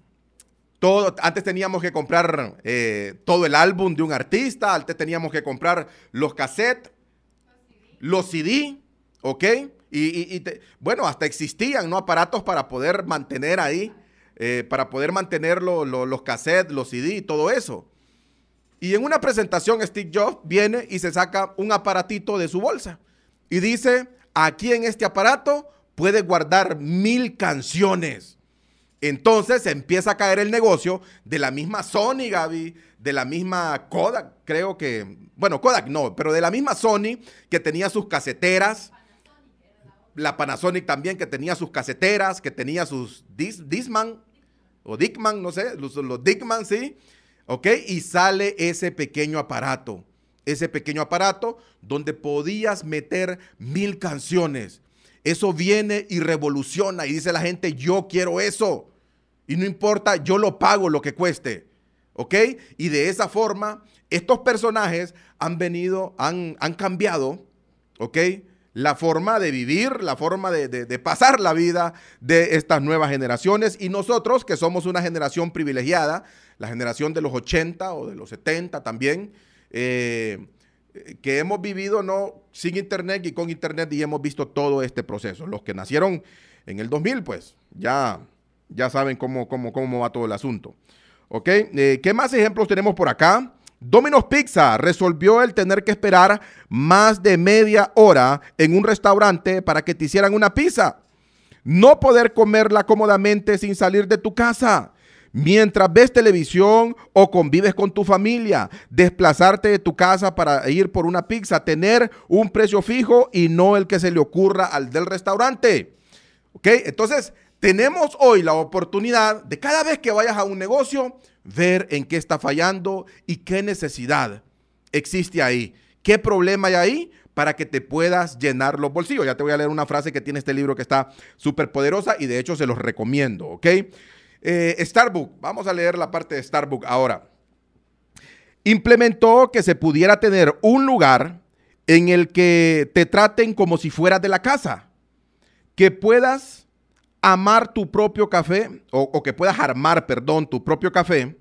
antes 1.22 1.44
teníamos 1.44 1.82
que 1.82 1.92
comprar 1.92 2.58
eh, 2.64 3.16
todo 3.26 3.46
el 3.46 3.56
álbum 3.56 3.96
de 3.96 4.04
un 4.04 4.12
artista, 4.12 4.76
antes 4.76 4.96
teníamos 4.96 5.32
que 5.32 5.42
comprar 5.42 5.88
los 6.12 6.36
cassettes, 6.36 6.92
los 8.00 8.30
CD, 8.30 8.78
¿ok? 9.22 9.44
Y, 9.98 10.44
bueno, 10.80 11.08
hasta 11.08 11.26
existían, 11.26 11.90
¿no? 11.90 11.98
Aparatos 11.98 12.44
para 12.44 12.68
poder 12.68 13.06
mantener 13.06 13.60
ahí, 13.60 13.94
eh, 14.36 14.66
para 14.70 14.90
poder 14.90 15.14
mantener 15.14 15.62
los 15.62 16.22
cassettes, 16.24 16.74
los 16.74 16.90
CD 16.90 17.22
todo 17.22 17.50
eso. 17.50 17.88
Y 18.82 18.94
en 18.94 19.04
una 19.04 19.22
presentación 19.22 19.82
Steve 19.82 20.12
Jobs 20.14 20.40
viene 20.44 20.86
y 20.90 21.00
se 21.00 21.12
saca 21.14 21.54
un 21.58 21.72
aparatito 21.72 22.38
de 22.38 22.50
su 22.50 22.60
bolsa 22.60 23.00
y 23.50 23.60
dice, 23.60 24.10
aquí 24.34 24.74
en 24.74 24.84
este 24.84 25.06
aparato 25.06 25.70
puede 25.96 26.22
guardar 26.22 26.78
mil 26.78 27.38
canciones. 27.38 28.38
Entonces 29.00 29.66
empieza 29.66 30.12
a 30.12 30.18
caer 30.18 30.40
el 30.40 30.52
negocio 30.52 31.02
de 31.24 31.40
la 31.40 31.52
misma 31.52 31.84
Sony, 31.84 32.30
Gaby, 32.30 32.76
de 33.00 33.14
la 33.14 33.24
misma 33.24 33.88
Kodak, 33.88 34.34
creo 34.44 34.78
que, 34.78 35.30
bueno, 35.36 35.62
Kodak 35.62 35.88
no, 35.88 36.16
pero 36.16 36.34
de 36.34 36.42
la 36.42 36.52
misma 36.52 36.76
Sony 36.76 37.20
que 37.50 37.60
tenía 37.60 37.90
sus 37.90 38.08
caseteras, 38.08 38.92
la 40.16 40.38
Panasonic 40.38 40.86
también 40.86 41.18
que 41.18 41.28
tenía 41.28 41.56
sus 41.56 41.72
caseteras, 41.72 42.42
que 42.42 42.52
tenía 42.52 42.86
sus 42.86 43.24
Disman 43.36 44.24
o 44.84 44.98
Dickman, 44.98 45.42
no 45.42 45.52
sé, 45.52 45.76
los, 45.78 45.96
los 45.96 46.24
Dickman, 46.24 46.66
sí, 46.66 46.98
ok, 47.46 47.68
y 47.88 48.02
sale 48.02 48.56
ese 48.58 48.92
pequeño 48.92 49.40
aparato, 49.40 50.04
ese 50.46 50.70
pequeño 50.70 51.02
aparato 51.02 51.58
donde 51.82 52.14
podías 52.14 52.84
meter 52.84 53.40
mil 53.58 54.00
canciones 54.00 54.82
eso 55.26 55.54
viene 55.54 56.06
y 56.08 56.20
revoluciona 56.20 57.08
y 57.08 57.14
dice 57.14 57.34
la 57.34 57.42
gente, 57.42 57.74
yo 57.74 58.08
quiero 58.08 58.40
eso. 58.40 58.92
Y 59.48 59.56
no 59.56 59.66
importa, 59.66 60.18
yo 60.18 60.38
lo 60.38 60.60
pago 60.60 60.88
lo 60.88 61.02
que 61.02 61.16
cueste. 61.16 61.68
¿Ok? 62.14 62.36
Y 62.78 62.90
de 62.90 63.10
esa 63.10 63.28
forma, 63.28 63.84
estos 64.12 64.40
personajes 64.40 65.16
han 65.40 65.58
venido, 65.58 66.14
han, 66.20 66.56
han 66.60 66.76
cambiado, 66.76 67.44
¿ok? 67.98 68.18
La 68.76 68.96
forma 68.96 69.40
de 69.40 69.52
vivir, 69.52 70.04
la 70.04 70.18
forma 70.18 70.52
de, 70.52 70.68
de, 70.68 71.00
pasar 71.00 71.40
la 71.40 71.54
vida 71.54 71.94
de 72.20 72.58
estas 72.58 72.82
nuevas 72.82 73.10
generaciones. 73.10 73.78
Y 73.80 73.88
nosotros, 73.88 74.44
que 74.44 74.58
somos 74.58 74.86
una 74.86 75.02
generación 75.02 75.52
privilegiada, 75.52 76.26
la 76.58 76.68
generación 76.68 77.14
de 77.14 77.22
los 77.22 77.34
80 77.34 77.94
o 77.94 78.06
de 78.08 78.16
los 78.16 78.30
70 78.30 78.84
también, 78.84 79.32
eh, 79.72 80.46
que 81.22 81.40
hemos 81.40 81.62
vivido 81.62 82.04
no 82.04 82.44
sin 82.52 82.76
internet 82.76 83.26
y 83.26 83.32
con 83.32 83.50
internet 83.50 83.92
y 83.94 84.02
hemos 84.02 84.22
visto 84.22 84.48
todo 84.50 84.84
este 84.84 85.04
proceso. 85.04 85.48
Los 85.48 85.62
que 85.64 85.74
nacieron 85.74 86.22
en 86.66 86.80
el 86.80 86.90
2000, 86.90 87.24
pues 87.24 87.56
ya, 87.72 88.20
ya 88.68 88.90
saben 88.90 89.16
cómo, 89.16 89.48
cómo, 89.48 89.72
cómo 89.72 90.00
va 90.00 90.12
todo 90.12 90.26
el 90.26 90.34
asunto. 90.34 90.76
Eh, 91.46 92.00
¿Qué 92.04 92.14
más 92.14 92.34
ejemplos 92.34 92.68
tenemos 92.68 92.94
por 92.94 93.10
acá? 93.10 93.54
Domino's 93.88 94.26
Pizza 94.26 94.78
resolvió 94.78 95.42
el 95.44 95.54
tener 95.54 95.84
que 95.84 95.92
esperar 95.92 96.42
más 96.70 97.22
de 97.22 97.38
media 97.38 97.92
hora 97.96 98.42
en 98.58 98.76
un 98.76 98.84
restaurante 98.84 99.62
para 99.62 99.84
que 99.84 99.94
te 99.94 100.06
hicieran 100.06 100.34
una 100.34 100.54
pizza. 100.54 101.00
No 101.64 102.00
poder 102.00 102.34
comerla 102.34 102.86
cómodamente 102.86 103.58
sin 103.58 103.76
salir 103.76 104.08
de 104.08 104.18
tu 104.18 104.34
casa 104.34 104.92
mientras 105.36 105.92
ves 105.92 106.14
televisión 106.14 106.96
o 107.12 107.30
convives 107.30 107.76
con 107.76 107.92
tu 107.92 108.06
familia, 108.06 108.70
desplazarte 108.90 109.68
de 109.68 109.80
tu 109.80 109.94
casa 109.94 110.34
para 110.34 110.70
ir 110.70 110.94
por 110.94 111.06
una 111.06 111.28
pizza, 111.28 111.64
tener 111.64 112.10
un 112.30 112.50
precio 112.50 112.82
fijo 112.82 113.30
y 113.34 113.50
no 113.50 113.76
el 113.76 113.86
que 113.86 114.00
se 114.00 114.12
le 114.12 114.20
ocurra 114.20 114.66
al 114.66 114.90
del 114.90 115.06
restaurante. 115.06 115.94
¿Ok? 116.54 116.68
Entonces, 116.86 117.34
tenemos 117.66 118.16
hoy 118.20 118.44
la 118.44 118.54
oportunidad 118.54 119.44
de 119.44 119.60
cada 119.60 119.84
vez 119.84 119.98
que 119.98 120.12
vayas 120.12 120.38
a 120.38 120.44
un 120.44 120.60
negocio, 120.60 121.18
ver 121.44 121.88
en 121.90 122.06
qué 122.06 122.16
está 122.16 122.38
fallando 122.38 123.08
y 123.26 123.38
qué 123.38 123.64
necesidad 123.64 124.44
existe 124.92 125.42
ahí. 125.42 125.74
¿Qué 126.04 126.20
problema 126.20 126.68
hay 126.68 126.76
ahí? 126.76 127.12
para 127.34 127.56
que 127.56 127.66
te 127.66 127.82
puedas 127.82 128.38
llenar 128.38 128.80
los 128.80 128.94
bolsillos. 128.94 129.26
Ya 129.26 129.36
te 129.36 129.42
voy 129.42 129.52
a 129.52 129.58
leer 129.58 129.70
una 129.70 129.88
frase 129.88 130.14
que 130.14 130.22
tiene 130.22 130.40
este 130.40 130.54
libro 130.54 130.76
que 130.76 130.84
está 130.84 131.10
súper 131.38 131.72
poderosa 131.72 132.16
y 132.18 132.28
de 132.28 132.38
hecho 132.40 132.56
se 132.56 132.68
los 132.68 132.78
recomiendo, 132.78 133.48
¿ok? 133.48 133.66
Eh, 134.42 134.78
Starbucks, 134.80 135.42
vamos 135.42 135.68
a 135.68 135.74
leer 135.74 135.98
la 135.98 136.12
parte 136.12 136.36
de 136.36 136.44
Starbucks 136.44 136.88
ahora. 136.88 137.30
Implementó 138.64 139.50
que 139.52 139.64
se 139.64 139.76
pudiera 139.76 140.20
tener 140.20 140.56
un 140.62 140.86
lugar 140.86 141.42
en 141.88 142.10
el 142.10 142.30
que 142.30 142.90
te 142.94 143.06
traten 143.06 143.54
como 143.54 143.78
si 143.78 143.90
fueras 143.90 144.22
de 144.22 144.30
la 144.30 144.42
casa, 144.42 144.88
que 145.76 145.92
puedas 145.92 146.65
amar 147.26 147.74
tu 147.74 147.90
propio 147.90 148.30
café 148.30 148.70
o, 148.92 149.24
que 149.24 149.34
puedas 149.34 149.58
armar, 149.58 150.06
perdón, 150.06 150.46
tu 150.46 150.64
propio 150.64 150.92
café 150.92 151.36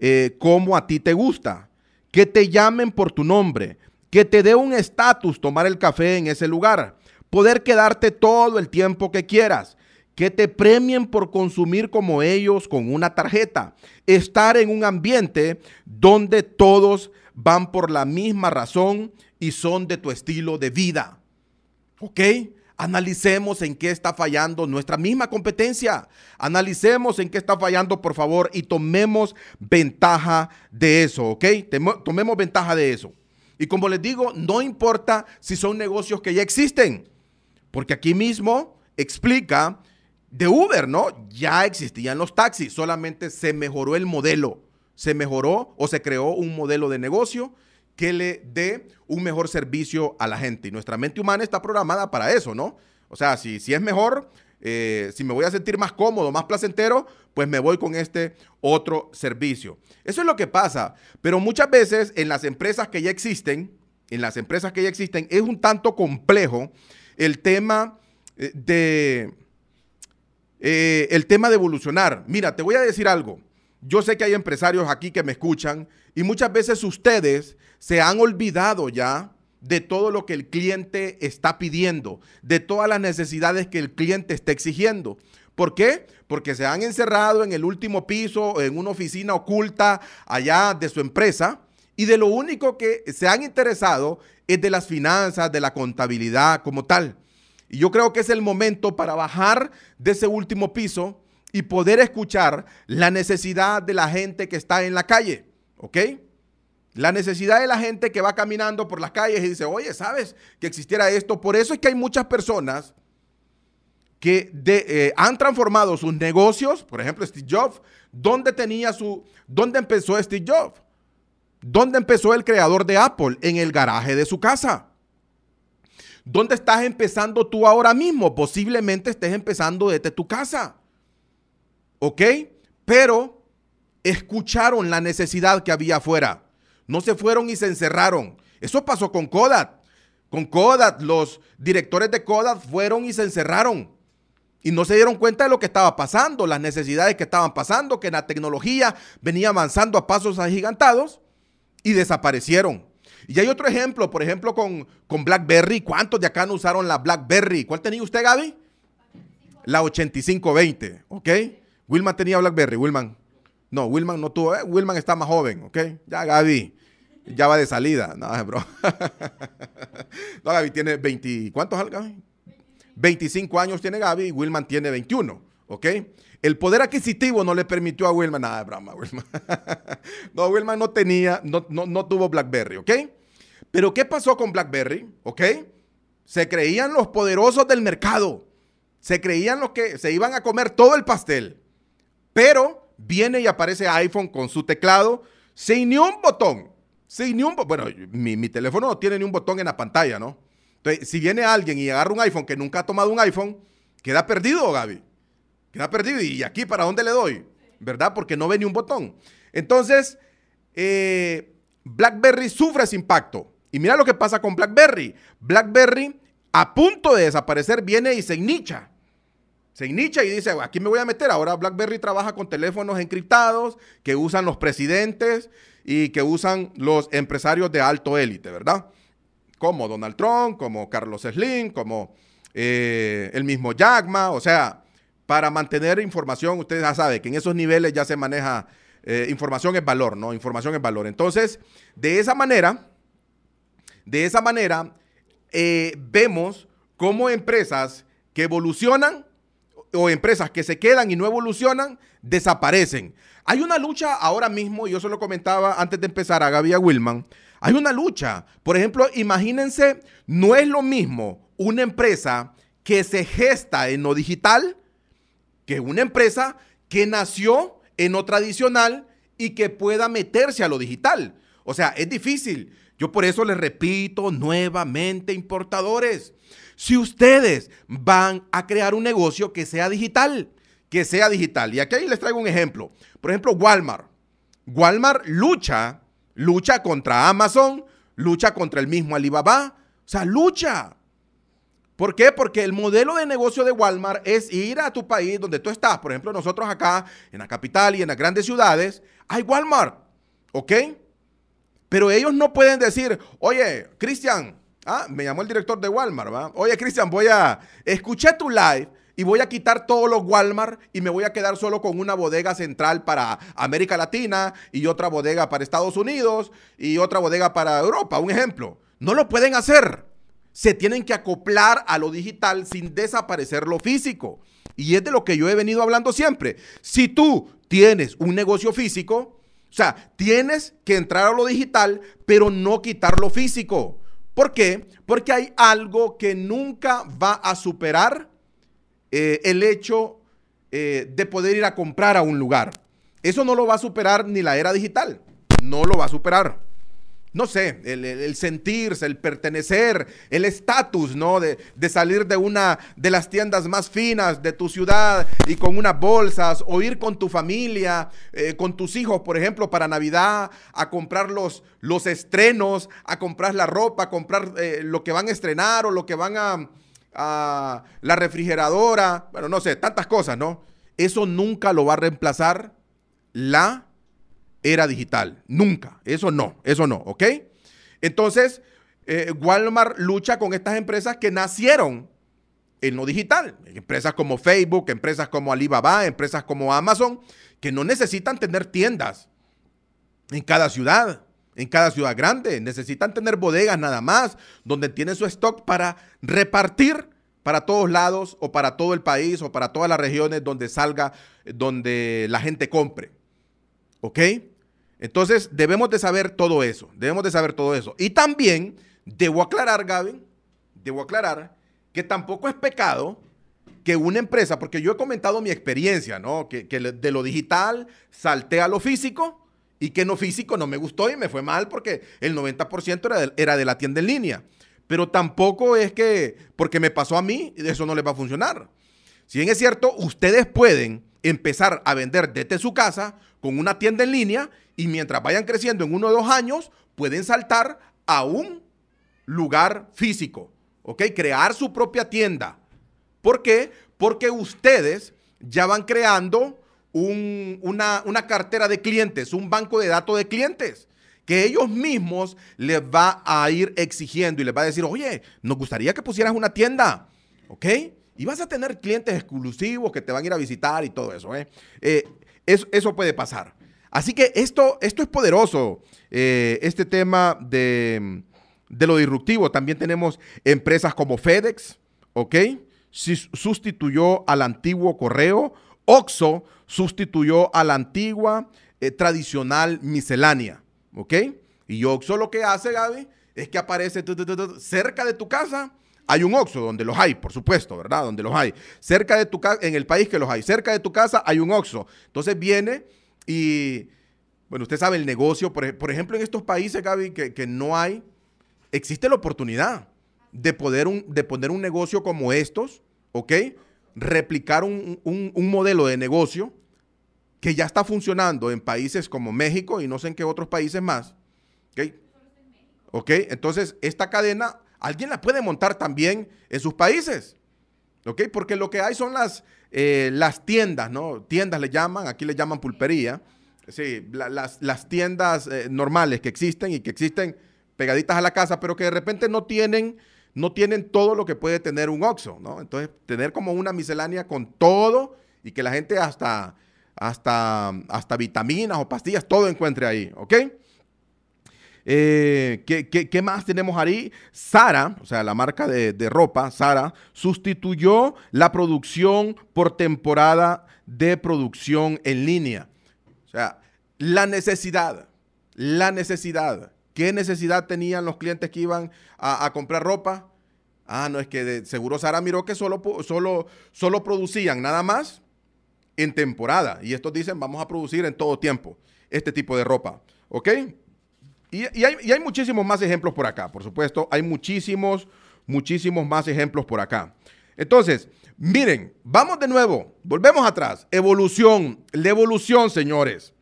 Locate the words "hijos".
358.96-359.20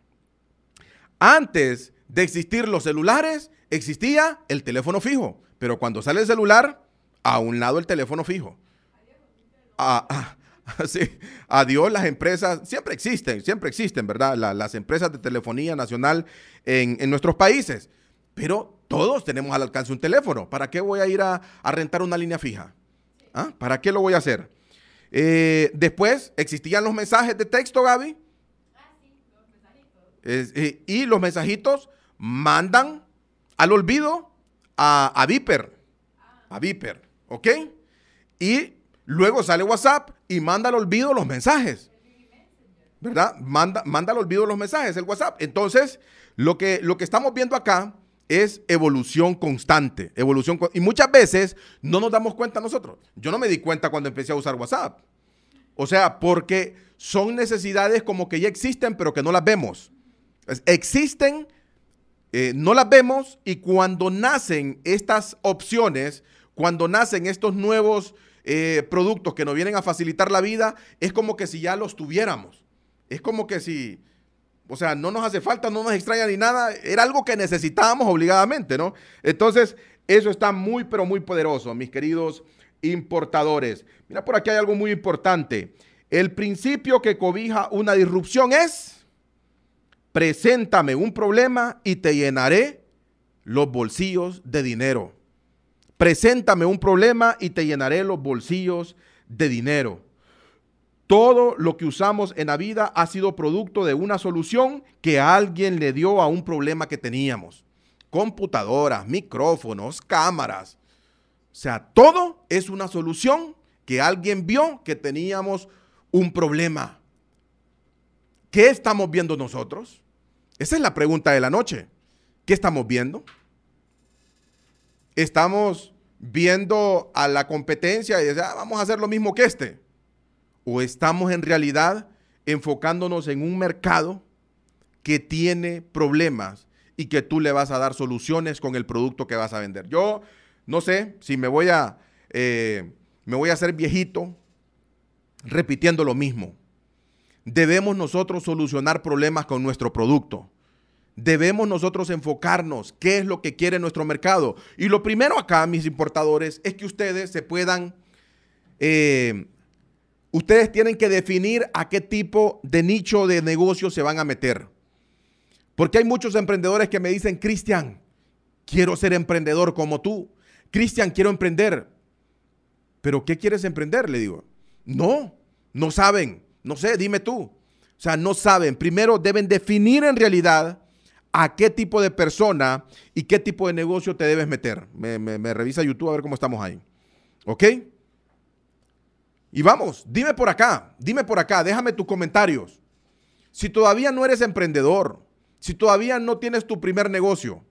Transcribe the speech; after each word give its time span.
Antes 1.18 1.92
de 2.08 2.22
existir 2.22 2.68
los 2.68 2.84
celulares, 2.84 3.50
existía 3.70 4.40
el 4.48 4.62
teléfono 4.62 5.00
fijo. 5.00 5.42
Pero 5.58 5.78
cuando 5.78 6.00
sale 6.00 6.20
el 6.20 6.26
celular, 6.26 6.82
a 7.22 7.38
un 7.38 7.60
lado 7.60 7.78
el 7.78 7.86
teléfono 7.86 8.24
fijo. 8.24 8.56
Ah, 9.76 10.06
ah, 10.08 10.36
sí. 10.88 11.18
Adiós 11.48 11.92
las 11.92 12.04
empresas, 12.04 12.68
siempre 12.68 12.94
existen, 12.94 13.42
siempre 13.42 13.68
existen, 13.68 14.06
¿verdad? 14.06 14.36
las 14.36 14.74
empresas 14.74 15.12
de 15.12 15.18
telefonía 15.18 15.76
nacional 15.76 16.26
en, 16.64 17.08
nuestros 17.10 17.36
países. 17.36 17.88
Pero 18.34 18.78
todos 18.88 19.24
tenemos 19.24 19.54
al 19.54 19.62
alcance 19.62 19.92
un 19.92 20.00
teléfono. 20.00 20.50
¿Para 20.50 20.70
qué 20.70 20.80
voy 20.80 21.00
a 21.00 21.06
ir 21.06 21.22
a, 21.22 21.40
rentar 21.64 22.02
una 22.02 22.18
línea 22.18 22.38
fija? 22.38 22.74
¿Ah? 23.32 23.52
¿Para 23.58 23.80
qué 23.80 23.92
lo 23.92 24.00
voy 24.00 24.14
a 24.14 24.18
hacer? 24.18 24.50
Eh, 25.10 25.70
después 25.74 26.32
existían 26.36 26.84
los 26.84 26.92
mensajes 26.92 27.36
de 27.38 27.44
texto, 27.44 27.82
Gaby. 27.82 28.16
Ah, 28.74 28.92
sí, 29.00 29.12
los 29.32 29.48
mensajitos. 29.48 30.82
y 30.86 31.06
los 31.06 31.20
mensajitos 31.20 31.88
mandan 32.18 33.04
al 33.56 33.72
olvido 33.72 34.30
a, 34.76 35.24
Viper. 35.28 35.76
A 36.48 36.58
Viper, 36.58 37.02
¿ok? 37.28 37.48
Y 38.38 38.75
luego 39.06 39.42
sale 39.42 39.62
WhatsApp 39.62 40.10
y 40.28 40.40
manda 40.40 40.68
al 40.68 40.74
olvido 40.74 41.14
los 41.14 41.26
mensajes. 41.26 41.90
¿Verdad? 43.00 43.36
Manda, 43.38 43.82
manda 43.86 44.12
al 44.12 44.18
olvido 44.18 44.46
los 44.46 44.58
mensajes, 44.58 44.96
el 44.96 45.04
WhatsApp. 45.04 45.40
Entonces, 45.40 46.00
lo 46.34 46.58
que, 46.58 46.80
lo 46.82 46.96
que 46.96 47.04
estamos 47.04 47.32
viendo 47.32 47.56
acá 47.56 47.94
es 48.28 48.62
evolución 48.68 49.34
constante, 49.34 50.12
evolución 50.16 50.58
y 50.74 50.80
muchas 50.80 51.10
veces 51.10 51.56
no 51.80 52.00
nos 52.00 52.10
damos 52.10 52.34
cuenta 52.34 52.60
nosotros. 52.60 52.98
Yo 53.14 53.30
no 53.30 53.38
me 53.38 53.48
di 53.48 53.58
cuenta 53.58 53.90
cuando 53.90 54.08
empecé 54.08 54.32
a 54.32 54.36
usar 54.36 54.56
WhatsApp. 54.56 55.00
O 55.76 55.86
sea, 55.86 56.18
porque 56.18 56.74
son 56.96 57.36
necesidades 57.36 58.02
como 58.02 58.28
que 58.28 58.40
ya 58.40 58.48
existen, 58.48 58.96
pero 58.96 59.12
que 59.12 59.22
no 59.22 59.30
las 59.30 59.44
vemos. 59.44 59.92
existen, 60.64 61.46
eh, 62.32 62.52
no 62.54 62.74
las 62.74 62.88
vemos 62.88 63.38
y 63.44 63.56
cuando 63.56 64.10
nacen 64.10 64.80
estas 64.84 65.36
opciones, 65.42 66.24
cuando 66.54 66.88
nacen 66.88 67.26
estos 67.26 67.54
nuevos 67.54 68.14
eh, 68.46 68.86
productos 68.88 69.34
que 69.34 69.44
nos 69.44 69.56
vienen 69.56 69.74
a 69.74 69.82
facilitar 69.82 70.30
la 70.30 70.40
vida, 70.40 70.76
es 71.00 71.12
como 71.12 71.36
que 71.36 71.48
si 71.48 71.60
ya 71.60 71.74
los 71.74 71.96
tuviéramos. 71.96 72.64
Es 73.08 73.20
como 73.20 73.48
que 73.48 73.58
si, 73.58 74.00
o 74.68 74.76
sea, 74.76 74.94
no 74.94 75.10
nos 75.10 75.24
hace 75.24 75.40
falta, 75.40 75.68
no 75.68 75.82
nos 75.82 75.92
extraña 75.92 76.26
ni 76.28 76.36
nada, 76.36 76.72
era 76.72 77.02
algo 77.02 77.24
que 77.24 77.36
necesitábamos 77.36 78.06
obligadamente, 78.06 78.78
¿no? 78.78 78.94
Entonces, 79.24 79.76
eso 80.06 80.30
está 80.30 80.52
muy, 80.52 80.84
pero 80.84 81.04
muy 81.04 81.18
poderoso, 81.18 81.74
mis 81.74 81.90
queridos 81.90 82.44
importadores. 82.82 83.84
Mira, 84.08 84.24
por 84.24 84.36
aquí 84.36 84.50
hay 84.50 84.56
algo 84.56 84.76
muy 84.76 84.92
importante. 84.92 85.74
El 86.08 86.30
principio 86.30 87.02
que 87.02 87.18
cobija 87.18 87.68
una 87.72 87.94
disrupción 87.94 88.52
es 88.52 89.04
preséntame 90.12 90.94
un 90.94 91.12
problema 91.12 91.80
y 91.82 91.96
te 91.96 92.14
llenaré 92.14 92.84
los 93.42 93.70
bolsillos 93.70 94.40
de 94.44 94.62
dinero. 94.62 95.15
Preséntame 95.96 96.64
un 96.64 96.78
problema 96.78 97.36
y 97.40 97.50
te 97.50 97.64
llenaré 97.66 98.04
los 98.04 98.20
bolsillos 98.20 98.96
de 99.28 99.48
dinero. 99.48 100.00
Todo 101.06 101.54
lo 101.56 101.76
que 101.76 101.84
usamos 101.84 102.34
en 102.36 102.48
la 102.48 102.56
vida 102.56 102.86
ha 102.94 103.06
sido 103.06 103.36
producto 103.36 103.84
de 103.84 103.94
una 103.94 104.18
solución 104.18 104.82
que 105.00 105.20
alguien 105.20 105.78
le 105.78 105.92
dio 105.92 106.20
a 106.20 106.26
un 106.26 106.44
problema 106.44 106.88
que 106.88 106.98
teníamos. 106.98 107.64
Computadoras, 108.10 109.06
micrófonos, 109.06 110.00
cámaras. 110.00 110.76
O 111.52 111.54
sea, 111.54 111.90
todo 111.94 112.44
es 112.48 112.68
una 112.68 112.88
solución 112.88 113.54
que 113.84 114.00
alguien 114.00 114.46
vio 114.46 114.82
que 114.84 114.96
teníamos 114.96 115.68
un 116.10 116.32
problema. 116.32 116.98
¿Qué 118.50 118.68
estamos 118.68 119.10
viendo 119.10 119.36
nosotros? 119.36 120.02
Esa 120.58 120.76
es 120.76 120.82
la 120.82 120.92
pregunta 120.92 121.30
de 121.32 121.40
la 121.40 121.50
noche. 121.50 121.88
¿Qué 122.44 122.54
estamos 122.54 122.86
viendo? 122.86 123.24
¿Estamos 125.16 125.92
viendo 126.18 127.10
a 127.14 127.26
la 127.26 127.46
competencia 127.46 128.22
y 128.22 128.26
decir, 128.26 128.42
ah, 128.42 128.54
vamos 128.54 128.78
a 128.78 128.82
hacer 128.82 129.00
lo 129.00 129.08
mismo 129.08 129.34
que 129.34 129.44
este? 129.44 129.80
¿O 130.64 130.80
estamos 130.80 131.32
en 131.32 131.42
realidad 131.42 132.08
enfocándonos 132.46 133.26
en 133.28 133.42
un 133.42 133.58
mercado 133.58 134.22
que 135.02 135.18
tiene 135.18 135.82
problemas 135.82 136.68
y 136.96 137.06
que 137.06 137.22
tú 137.22 137.40
le 137.40 137.52
vas 137.52 137.70
a 137.72 137.78
dar 137.78 137.94
soluciones 137.94 138.60
con 138.60 138.76
el 138.76 138.86
producto 138.86 139.26
que 139.26 139.34
vas 139.34 139.52
a 139.52 139.60
vender? 139.60 139.88
Yo 139.88 140.22
no 140.66 140.80
sé 140.80 141.16
si 141.20 141.36
me 141.36 141.48
voy 141.48 141.70
a, 141.70 141.98
eh, 142.30 142.92
me 143.24 143.36
voy 143.36 143.50
a 143.50 143.54
hacer 143.54 143.72
viejito 143.72 144.36
repitiendo 145.42 146.04
lo 146.04 146.14
mismo 146.14 146.54
debemos 147.46 147.96
nosotros 147.96 148.42
solucionar 148.42 149.00
problemas 149.00 149.46
con 149.46 149.62
nuestro 149.62 149.92
producto. 149.92 150.50
Debemos 151.16 151.66
nosotros 151.66 152.10
enfocarnos 152.10 152.94
qué 152.98 153.18
es 153.18 153.24
lo 153.24 153.40
que 153.40 153.56
quiere 153.56 153.78
nuestro 153.78 154.04
mercado. 154.04 154.54
Y 154.76 154.88
lo 154.88 155.02
primero 155.02 155.38
acá, 155.38 155.66
mis 155.66 155.86
importadores, 155.86 156.60
es 156.62 156.74
que 156.74 156.84
ustedes 156.84 157.32
se 157.32 157.40
puedan, 157.40 157.94
eh, 158.78 159.46
ustedes 160.30 160.70
tienen 160.70 160.96
que 160.96 161.08
definir 161.08 161.70
a 161.72 161.88
qué 161.88 162.02
tipo 162.02 162.60
de 162.62 162.82
nicho 162.82 163.26
de 163.26 163.40
negocio 163.40 163.90
se 163.90 164.02
van 164.02 164.18
a 164.18 164.24
meter. 164.24 164.68
Porque 165.74 165.98
hay 165.98 166.04
muchos 166.04 166.34
emprendedores 166.34 166.90
que 166.90 167.00
me 167.00 167.08
dicen, 167.08 167.36
Cristian, 167.36 167.98
quiero 168.66 168.94
ser 168.94 169.14
emprendedor 169.14 169.72
como 169.72 170.02
tú. 170.02 170.30
Cristian, 170.70 171.10
quiero 171.10 171.30
emprender. 171.30 171.88
¿Pero 173.00 173.24
qué 173.24 173.38
quieres 173.38 173.64
emprender? 173.64 174.10
Le 174.10 174.18
digo. 174.18 174.44
No, 174.84 175.34
no 175.72 175.90
saben. 175.90 176.42
No 176.62 176.76
sé, 176.76 176.98
dime 176.98 177.20
tú. 177.20 177.40
O 177.40 177.52
sea, 177.96 178.18
no 178.18 178.34
saben. 178.34 178.76
Primero 178.76 179.18
deben 179.18 179.48
definir 179.48 180.04
en 180.04 180.16
realidad 180.16 180.82
a 181.38 181.54
qué 181.54 181.68
tipo 181.68 182.00
de 182.00 182.10
persona 182.10 182.86
y 183.12 183.24
qué 183.24 183.38
tipo 183.38 183.66
de 183.66 183.74
negocio 183.74 184.16
te 184.16 184.24
debes 184.24 184.48
meter. 184.48 184.88
Me, 184.94 185.52
revisa 185.52 185.82
YouTube 185.82 186.08
a 186.08 186.12
ver 186.12 186.22
cómo 186.22 186.34
estamos 186.34 186.64
ahí. 186.64 186.80
¿Ok? 187.44 187.62
Y 189.52 189.60
vamos, 189.60 190.06
dime 190.08 190.32
por 190.32 190.48
acá, 190.48 190.94
dime 190.98 191.24
por 191.24 191.38
acá, 191.38 191.62
déjame 191.62 191.92
tus 191.92 192.06
comentarios. 192.06 192.80
Si 193.50 193.68
todavía 193.68 194.10
no 194.12 194.24
eres 194.24 194.40
emprendedor, 194.40 195.20
si 195.58 195.74
todavía 195.74 196.18
no 196.18 196.38
tienes 196.38 196.66
tu 196.66 196.80
primer 196.80 197.10
negocio, 197.10 197.62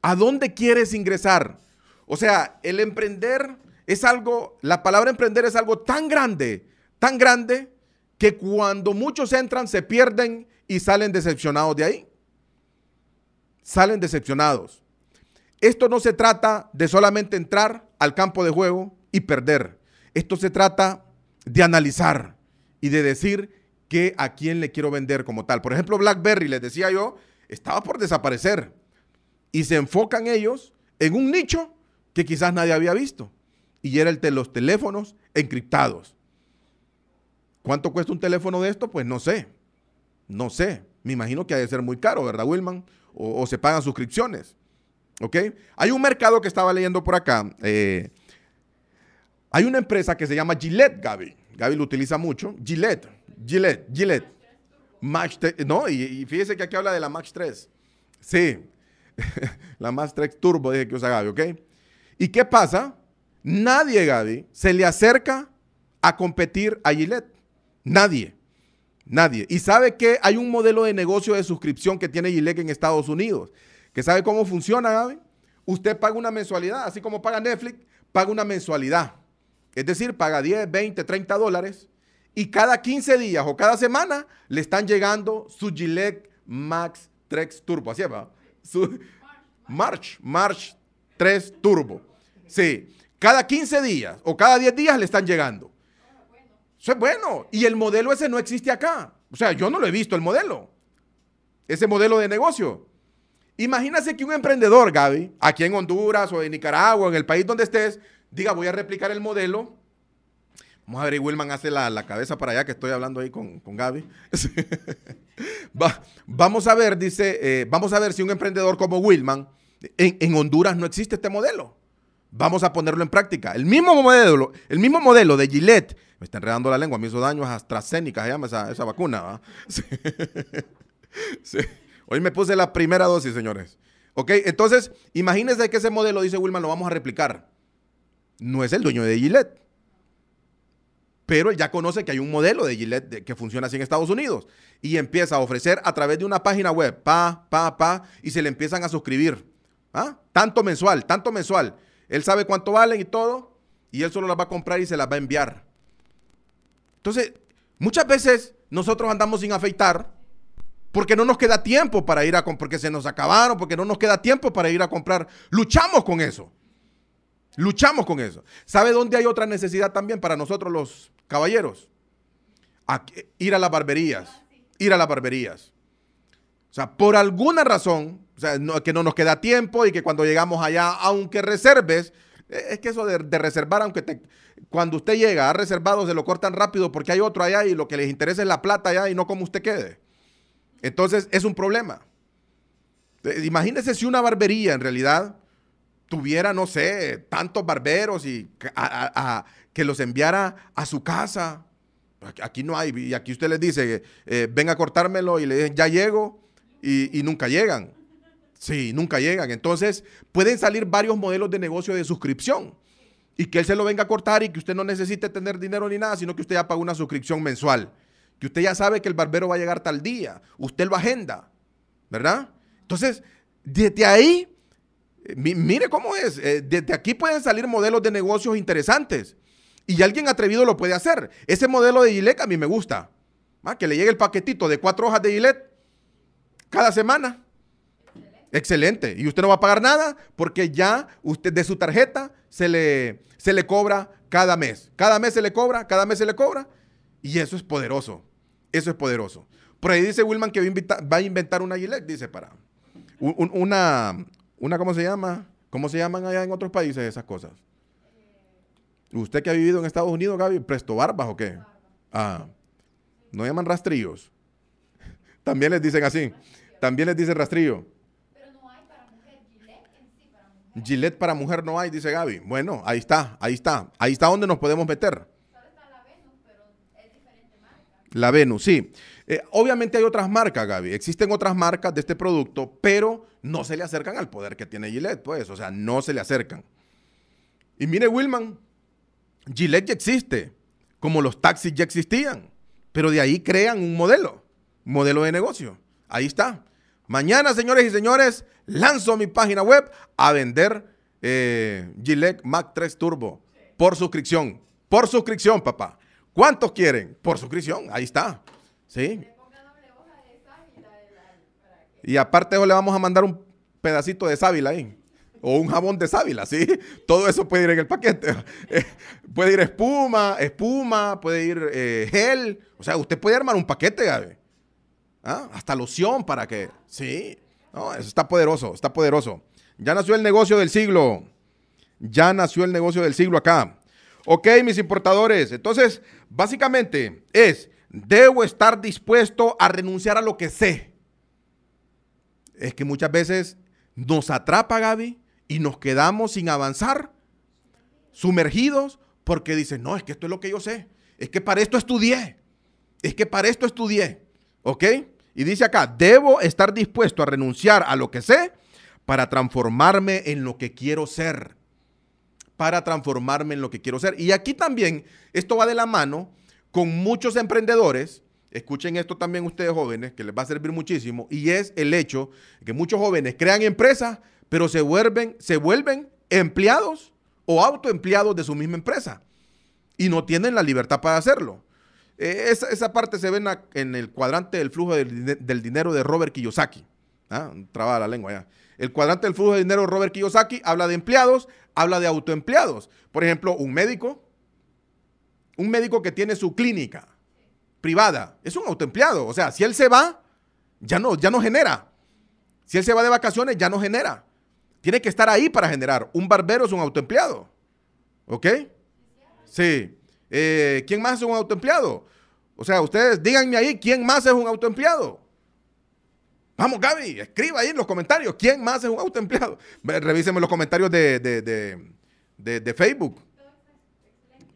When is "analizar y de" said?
21.62-23.02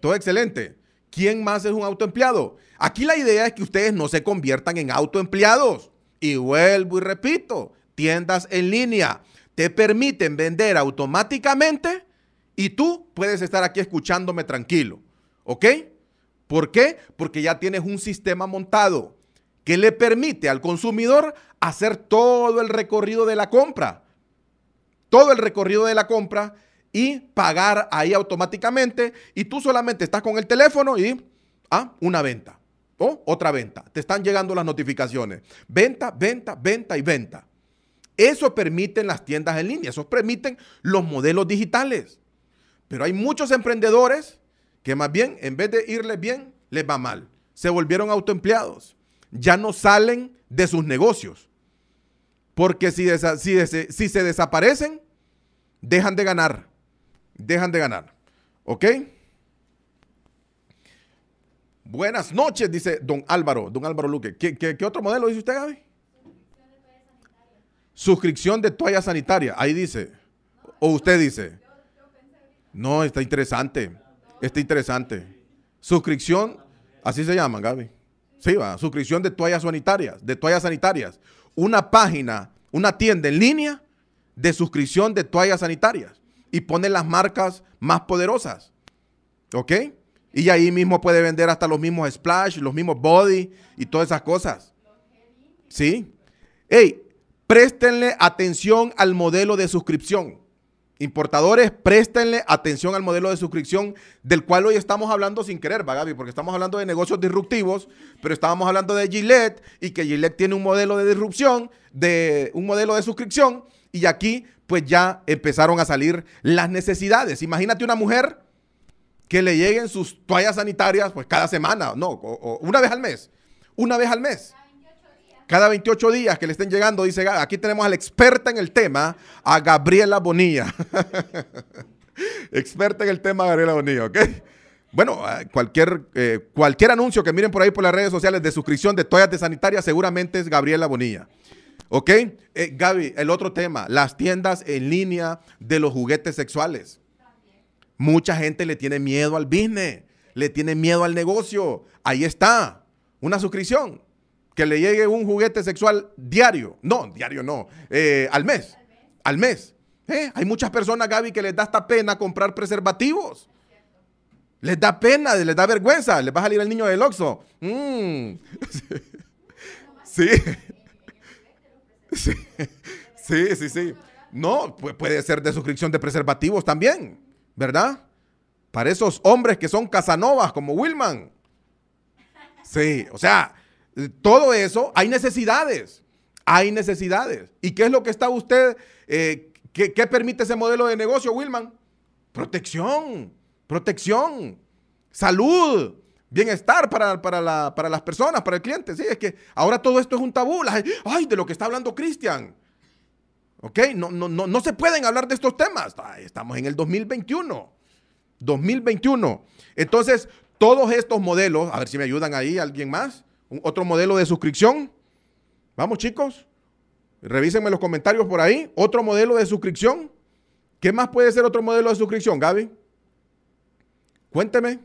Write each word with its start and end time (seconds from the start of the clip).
Todo 0.01 0.15
excelente. 0.15 0.77
¿Quién 1.11 1.45
más 1.45 1.65
es 1.65 1.73
un 1.73 1.83
autoempleado? 1.83 2.57
Aquí 2.79 3.05
la 3.05 3.17
idea 3.17 3.47
es 3.47 3.53
que 3.53 3.63
ustedes 3.63 3.93
no 3.93 4.09
se 4.09 4.23
conviertan 4.23 4.79
en 4.79 4.91
autoempleados. 4.91 5.91
Y 6.21 6.37
vuelvo 6.37 6.99
y 6.99 7.01
repito, 7.01 7.73
tiendas 7.95 8.49
en 8.51 8.71
línea 8.71 9.21
te 9.61 9.69
permiten 9.69 10.37
vender 10.37 10.79
automáticamente 10.79 12.07
y 12.57 12.71
tú 12.71 13.11
puedes 13.13 13.43
estar 13.43 13.63
aquí 13.63 13.81
escuchándome 13.81 14.43
tranquilo. 14.43 15.01
¿Ok? 15.51 15.67
¿Por 16.47 16.71
qué? 16.71 16.97
Porque 17.17 17.43
ya 17.43 17.59
tienes 17.59 17.81
un 17.81 17.99
sistema 17.99 18.47
montado 18.47 19.17
que 19.65 19.77
le 19.77 19.91
permite 19.91 20.49
al 20.49 20.61
consumidor 20.61 21.35
hacer 21.59 21.97
todo 21.97 22.61
el 22.61 22.69
recorrido 22.69 23.27
de 23.27 23.35
la 23.35 23.51
compra. 23.51 24.05
Todo 25.09 25.33
el 25.33 25.39
recorrido 25.39 25.87
de 25.87 25.97
la 25.97 26.07
compra 26.07 26.55
y 26.93 27.19
pagar 27.19 27.89
ahí 27.91 28.15
automáticamente. 28.15 29.13
Y 29.35 29.47
tú 29.47 29.61
solamente 29.61 30.05
estás 30.05 30.23
con 30.23 30.39
el 30.39 30.47
teléfono 30.47 30.97
y, 30.97 31.21
ah, 31.69 31.97
una 31.99 32.23
venta. 32.23 32.61
O 32.99 33.21
otra 33.27 33.51
venta. 33.51 33.83
Te 33.93 33.99
están 33.99 34.23
llegando 34.23 34.55
las 34.55 34.65
notificaciones. 34.65 35.43
Venta, 35.67 36.13
venta, 36.13 36.55
venta 36.55 36.97
y 36.97 37.03
venta. 37.03 37.45
Eso 38.17 38.55
permiten 38.55 39.09
las 39.09 39.25
tiendas 39.25 39.59
en 39.59 39.67
línea. 39.67 39.91
Eso 39.91 40.09
permiten 40.09 40.59
los 40.83 41.03
modelos 41.03 41.49
digitales. 41.49 42.21
Pero 42.87 43.03
hay 43.03 43.13
muchos 43.13 43.51
emprendedores 43.51 44.40
que 44.83 44.95
más 44.95 45.13
bien, 45.13 45.37
en 45.41 45.57
vez 45.57 45.71
de 45.71 45.85
irles 45.87 46.19
bien, 46.19 46.55
les 46.71 46.89
va 46.89 46.99
mal. 46.99 47.29
Se 47.55 47.69
volvieron 47.69 48.11
autoempleados. 48.11 48.97
Ya 49.31 49.57
no 49.57 49.73
salen 49.73 50.37
de 50.49 50.67
sus 50.67 50.85
negocios. 50.85 51.49
Porque 52.55 52.91
si, 52.91 53.09
si 53.09 54.09
se 54.09 54.23
desaparecen, 54.23 55.01
dejan 55.81 56.17
de 56.17 56.25
ganar. 56.25 56.67
Dejan 57.35 57.71
de 57.73 57.79
ganar. 57.79 58.15
¿Ok? 58.65 58.85
Buenas 61.91 62.33
noches, 62.33 62.71
dice 62.71 63.01
don 63.03 63.25
Álvaro, 63.27 63.69
don 63.69 63.85
Álvaro 63.85 64.07
Luque. 64.07 64.37
¿Qué, 64.37 64.85
otro 64.85 65.03
modelo 65.03 65.27
dice 65.27 65.41
usted, 65.41 65.55
Gaby? 65.55 65.79
Suscripción 67.95 68.63
de 68.63 68.71
toalla 68.71 69.03
sanitaria. 69.03 69.55
Ahí 69.57 69.75
dice. 69.75 70.13
O 70.79 70.91
usted 70.91 71.19
dice. 71.19 71.59
No, 72.73 73.03
está 73.03 73.21
interesante. 73.21 73.91
Está 74.41 74.61
interesante. 74.61 75.27
Suscripción, 75.81 76.59
así 77.05 77.25
se 77.25 77.35
llama, 77.35 77.61
Gaby. 77.61 77.91
Sí, 78.39 78.55
va. 78.55 78.79
Suscripción 78.79 79.23
de 79.23 79.31
toallas 79.31 79.63
sanitarias, 79.63 80.25
de 80.25 80.37
toallas 80.37 80.63
sanitarias. 80.63 81.21
Una 81.55 81.91
página, 81.91 82.51
una 82.71 82.97
tienda 82.97 83.29
en 83.29 83.39
línea 83.39 83.83
de 84.35 84.53
suscripción 84.53 85.15
de 85.15 85.25
toallas 85.25 85.61
sanitarias. 85.61 86.21
Y 86.51 86.63
pone 86.63 86.89
las 86.89 87.07
marcas 87.07 87.63
más 87.79 88.03
poderosas. 88.03 88.73
¿Ok? 89.55 89.73
Y 90.33 90.49
ahí 90.49 90.71
mismo 90.71 91.01
puede 91.01 91.23
vender 91.23 91.51
hasta 91.51 91.69
los 91.69 91.79
mismos 91.79 92.13
splash, 92.13 92.59
los 92.59 92.73
mismos 92.73 93.01
body 93.01 93.51
y 93.77 93.87
todas 93.87 94.09
esas 94.09 94.23
cosas. 94.23 94.73
¿Sí? 95.69 96.15
Hey, 96.69 97.03
préstenle 97.47 98.17
atención 98.19 98.93
al 98.97 99.15
modelo 99.15 99.57
de 99.57 99.69
suscripción. 99.69 100.40
Importadores, 101.03 101.71
préstenle 101.71 102.45
atención 102.47 102.95
al 102.95 103.03
modelo 103.03 103.31
de 103.31 103.39
suscripción 103.39 103.95
del 104.23 104.45
cual 104.45 104.67
hoy 104.67 104.75
estamos 104.75 105.11
hablando 105.11 105.43
sin 105.43 105.59
querer, 105.59 105.89
¿va, 105.89 105.95
Gaby? 105.95 106.13
Porque 106.13 106.29
estamos 106.29 106.53
hablando 106.53 106.77
de 106.77 106.85
negocios 106.85 107.19
disruptivos, 107.19 107.89
pero 108.21 108.35
estábamos 108.35 108.69
hablando 108.69 108.95
de 108.95 109.09
Gillette 109.09 109.63
y 109.81 109.93
que 109.93 110.05
Gillette 110.05 110.37
tiene 110.37 110.55
un 110.55 110.63
modelo 110.63 110.99
de 110.99 111.09
disrupción, 111.09 111.71
de 111.91 112.51
un 112.53 112.67
modelo 112.67 112.97
de 112.97 113.03
suscripción, 113.03 113.65
y 113.93 114.05
aquí 114.05 114.45
pues 114.67 114.85
ya 114.85 115.23
empezaron 115.27 115.81
a 115.81 115.87
salir 115.87 116.27
las 116.43 116.69
necesidades. 116.69 117.41
Imagínate 117.41 117.83
una 117.83 117.95
mujer 117.95 118.39
que 119.27 119.41
le 119.41 119.57
lleguen 119.57 119.89
sus 119.89 120.27
toallas 120.27 120.57
sanitarias 120.57 121.13
pues 121.13 121.27
cada 121.27 121.49
semana, 121.49 121.95
no, 121.97 122.11
o 122.11 122.59
una 122.61 122.79
vez 122.79 122.91
al 122.91 123.01
mes, 123.01 123.31
una 123.75 123.97
vez 123.97 124.11
al 124.11 124.21
mes 124.21 124.55
cada 125.51 125.69
28 125.69 126.13
días 126.13 126.39
que 126.39 126.47
le 126.47 126.53
estén 126.53 126.71
llegando, 126.71 127.03
dice, 127.03 127.29
aquí 127.29 127.59
tenemos 127.59 127.85
a 127.85 127.89
la 127.89 127.97
experta 127.97 128.53
en 128.53 128.59
el 128.59 128.71
tema, 128.71 129.17
a 129.43 129.59
Gabriela 129.59 130.21
Bonilla. 130.21 130.73
Experta 132.53 133.03
en 133.03 133.11
el 133.11 133.21
tema, 133.21 133.47
Gabriela 133.47 133.73
Bonilla, 133.73 134.05
¿ok? 134.05 134.19
Bueno, 134.93 135.19
ah, 135.25 135.41
cualquier, 135.53 136.03
eh, 136.15 136.39
cualquier 136.55 136.93
anuncio 136.93 137.25
que 137.25 137.33
miren 137.33 137.51
por 137.51 137.63
ahí 137.63 137.73
por 137.73 137.83
las 137.83 137.93
redes 137.93 138.13
sociales 138.13 138.41
de 138.43 138.53
suscripción 138.53 138.95
de 138.95 139.03
toallas 139.03 139.29
de 139.29 139.39
sanitaria 139.39 139.83
seguramente 139.83 140.39
es 140.39 140.49
Gabriela 140.49 140.87
Bonilla. 140.87 141.27
¿Ok? 141.89 142.11
Eh, 142.11 142.73
Gaby, 142.73 143.15
el 143.17 143.29
otro 143.29 143.53
tema, 143.53 143.87
las 143.89 144.17
tiendas 144.17 144.63
en 144.69 144.89
línea 144.89 145.41
de 145.59 145.81
los 145.81 145.93
juguetes 145.93 146.37
sexuales. 146.37 147.01
Mucha 147.99 148.37
gente 148.37 148.67
le 148.67 148.77
tiene 148.77 149.01
miedo 149.01 149.37
al 149.37 149.47
business, 149.47 150.05
le 150.35 150.49
tiene 150.49 150.77
miedo 150.77 151.03
al 151.03 151.17
negocio. 151.17 151.87
Ahí 152.05 152.23
está, 152.23 152.85
una 153.21 153.41
suscripción. 153.41 154.01
Que 154.61 154.67
le 154.67 154.79
llegue 154.79 155.07
un 155.07 155.25
juguete 155.25 155.65
sexual 155.65 156.11
diario. 156.19 156.77
No, 156.83 157.11
diario 157.15 157.43
no, 157.43 157.67
eh, 157.89 158.29
al 158.31 158.45
mes. 158.45 158.77
Al 159.25 159.39
mes. 159.39 159.75
hay 160.07 160.45
muchas 160.45 160.69
personas, 160.69 161.09
Gaby, 161.09 161.33
que 161.33 161.41
les 161.41 161.57
da 161.57 161.63
esta 161.63 161.87
pena 161.87 162.19
comprar 162.19 162.55
preservativos. 162.55 163.49
Les 164.61 164.79
da 164.79 165.01
pena, 165.01 165.35
les 165.35 165.57
da 165.57 165.65
vergüenza. 165.65 166.21
Les 166.21 166.31
va 166.31 166.41
a 166.41 166.43
salir 166.43 166.61
el 166.61 166.69
niño 166.69 166.85
del 166.85 167.01
Oxxo. 167.01 167.43
Mm. 167.61 168.33
Sí. 170.05 170.29
Sí. 172.13 172.33
sí, 173.17 173.57
sí, 173.57 173.69
sí. 173.71 173.95
No, 174.31 174.77
puede 174.77 175.23
ser 175.23 175.41
de 175.41 175.55
suscripción 175.55 175.91
de 175.91 175.99
preservativos 175.99 176.67
también, 176.67 177.19
¿verdad? 177.57 178.03
Para 178.73 178.91
esos 178.91 179.23
hombres 179.25 179.57
que 179.57 179.69
son 179.69 179.87
casanovas 179.87 180.53
como 180.53 180.75
Wilman. 180.75 181.33
Sí, 182.63 183.07
o 183.11 183.17
sea, 183.17 183.55
todo 184.23 184.55
eso, 184.55 184.93
hay 184.95 185.09
necesidades. 185.09 186.03
Hay 186.45 186.73
necesidades. 186.73 187.51
¿Y 187.61 187.73
qué 187.73 187.85
es 187.85 187.91
lo 187.91 188.03
que 188.03 188.11
está 188.11 188.29
usted, 188.29 188.77
eh, 189.07 189.53
qué, 189.73 189.91
permite 190.07 190.43
ese 190.43 190.57
modelo 190.57 190.87
de 190.87 190.97
negocio, 190.97 191.33
Wilman? 191.33 191.73
Protección 192.33 193.33
protección, 193.71 194.59
salud, 195.13 195.95
bienestar 196.29 196.91
para, 196.91 197.23
para, 197.23 197.41
las 197.89 198.03
personas, 198.03 198.43
para 198.43 198.57
el 198.57 198.63
cliente. 198.63 198.97
Sí, 198.97 199.05
es 199.09 199.17
que 199.17 199.37
ahora 199.55 199.81
todo 199.81 200.01
esto 200.01 200.17
es 200.17 200.23
un 200.23 200.33
tabú. 200.33 200.63
Ay, 201.05 201.27
de 201.27 201.37
lo 201.37 201.47
que 201.47 201.53
está 201.53 201.67
hablando 201.67 201.95
Cristian. 201.95 202.53
¿Ok? 203.61 203.79
No, 203.95 204.11
no, 204.11 204.29
no, 204.29 204.49
no 204.49 204.61
se 204.61 204.73
pueden 204.73 205.05
hablar 205.05 205.29
de 205.29 205.37
estos 205.37 205.57
temas. 205.57 205.95
estamos 206.19 206.59
en 206.59 206.67
el 206.67 206.75
2021. 206.75 207.73
2021. 208.41 209.45
Entonces, 209.77 210.29
todos 210.59 210.91
estos 210.91 211.21
modelos, 211.21 211.71
a 211.73 211.79
ver 211.79 211.87
si 211.87 211.97
me 211.97 212.03
ayudan 212.03 212.35
ahí, 212.35 212.59
alguien 212.59 212.91
más. 212.91 213.25
Otro 213.63 213.85
modelo 213.85 214.17
de 214.17 214.27
suscripción. 214.27 214.91
Vamos, 215.77 215.99
chicos. 215.99 216.47
Revísenme 217.23 217.71
los 217.71 217.81
comentarios 217.81 218.27
por 218.27 218.41
ahí. 218.41 218.71
Otro 218.75 219.03
modelo 219.03 219.37
de 219.37 219.47
suscripción. 219.47 220.11
¿Qué 220.79 220.93
más 220.93 221.09
puede 221.09 221.31
ser 221.33 221.45
otro 221.45 221.63
modelo 221.63 221.91
de 221.91 221.97
suscripción, 221.97 222.39
Gaby? 222.39 222.71
Cuénteme. 224.31 224.79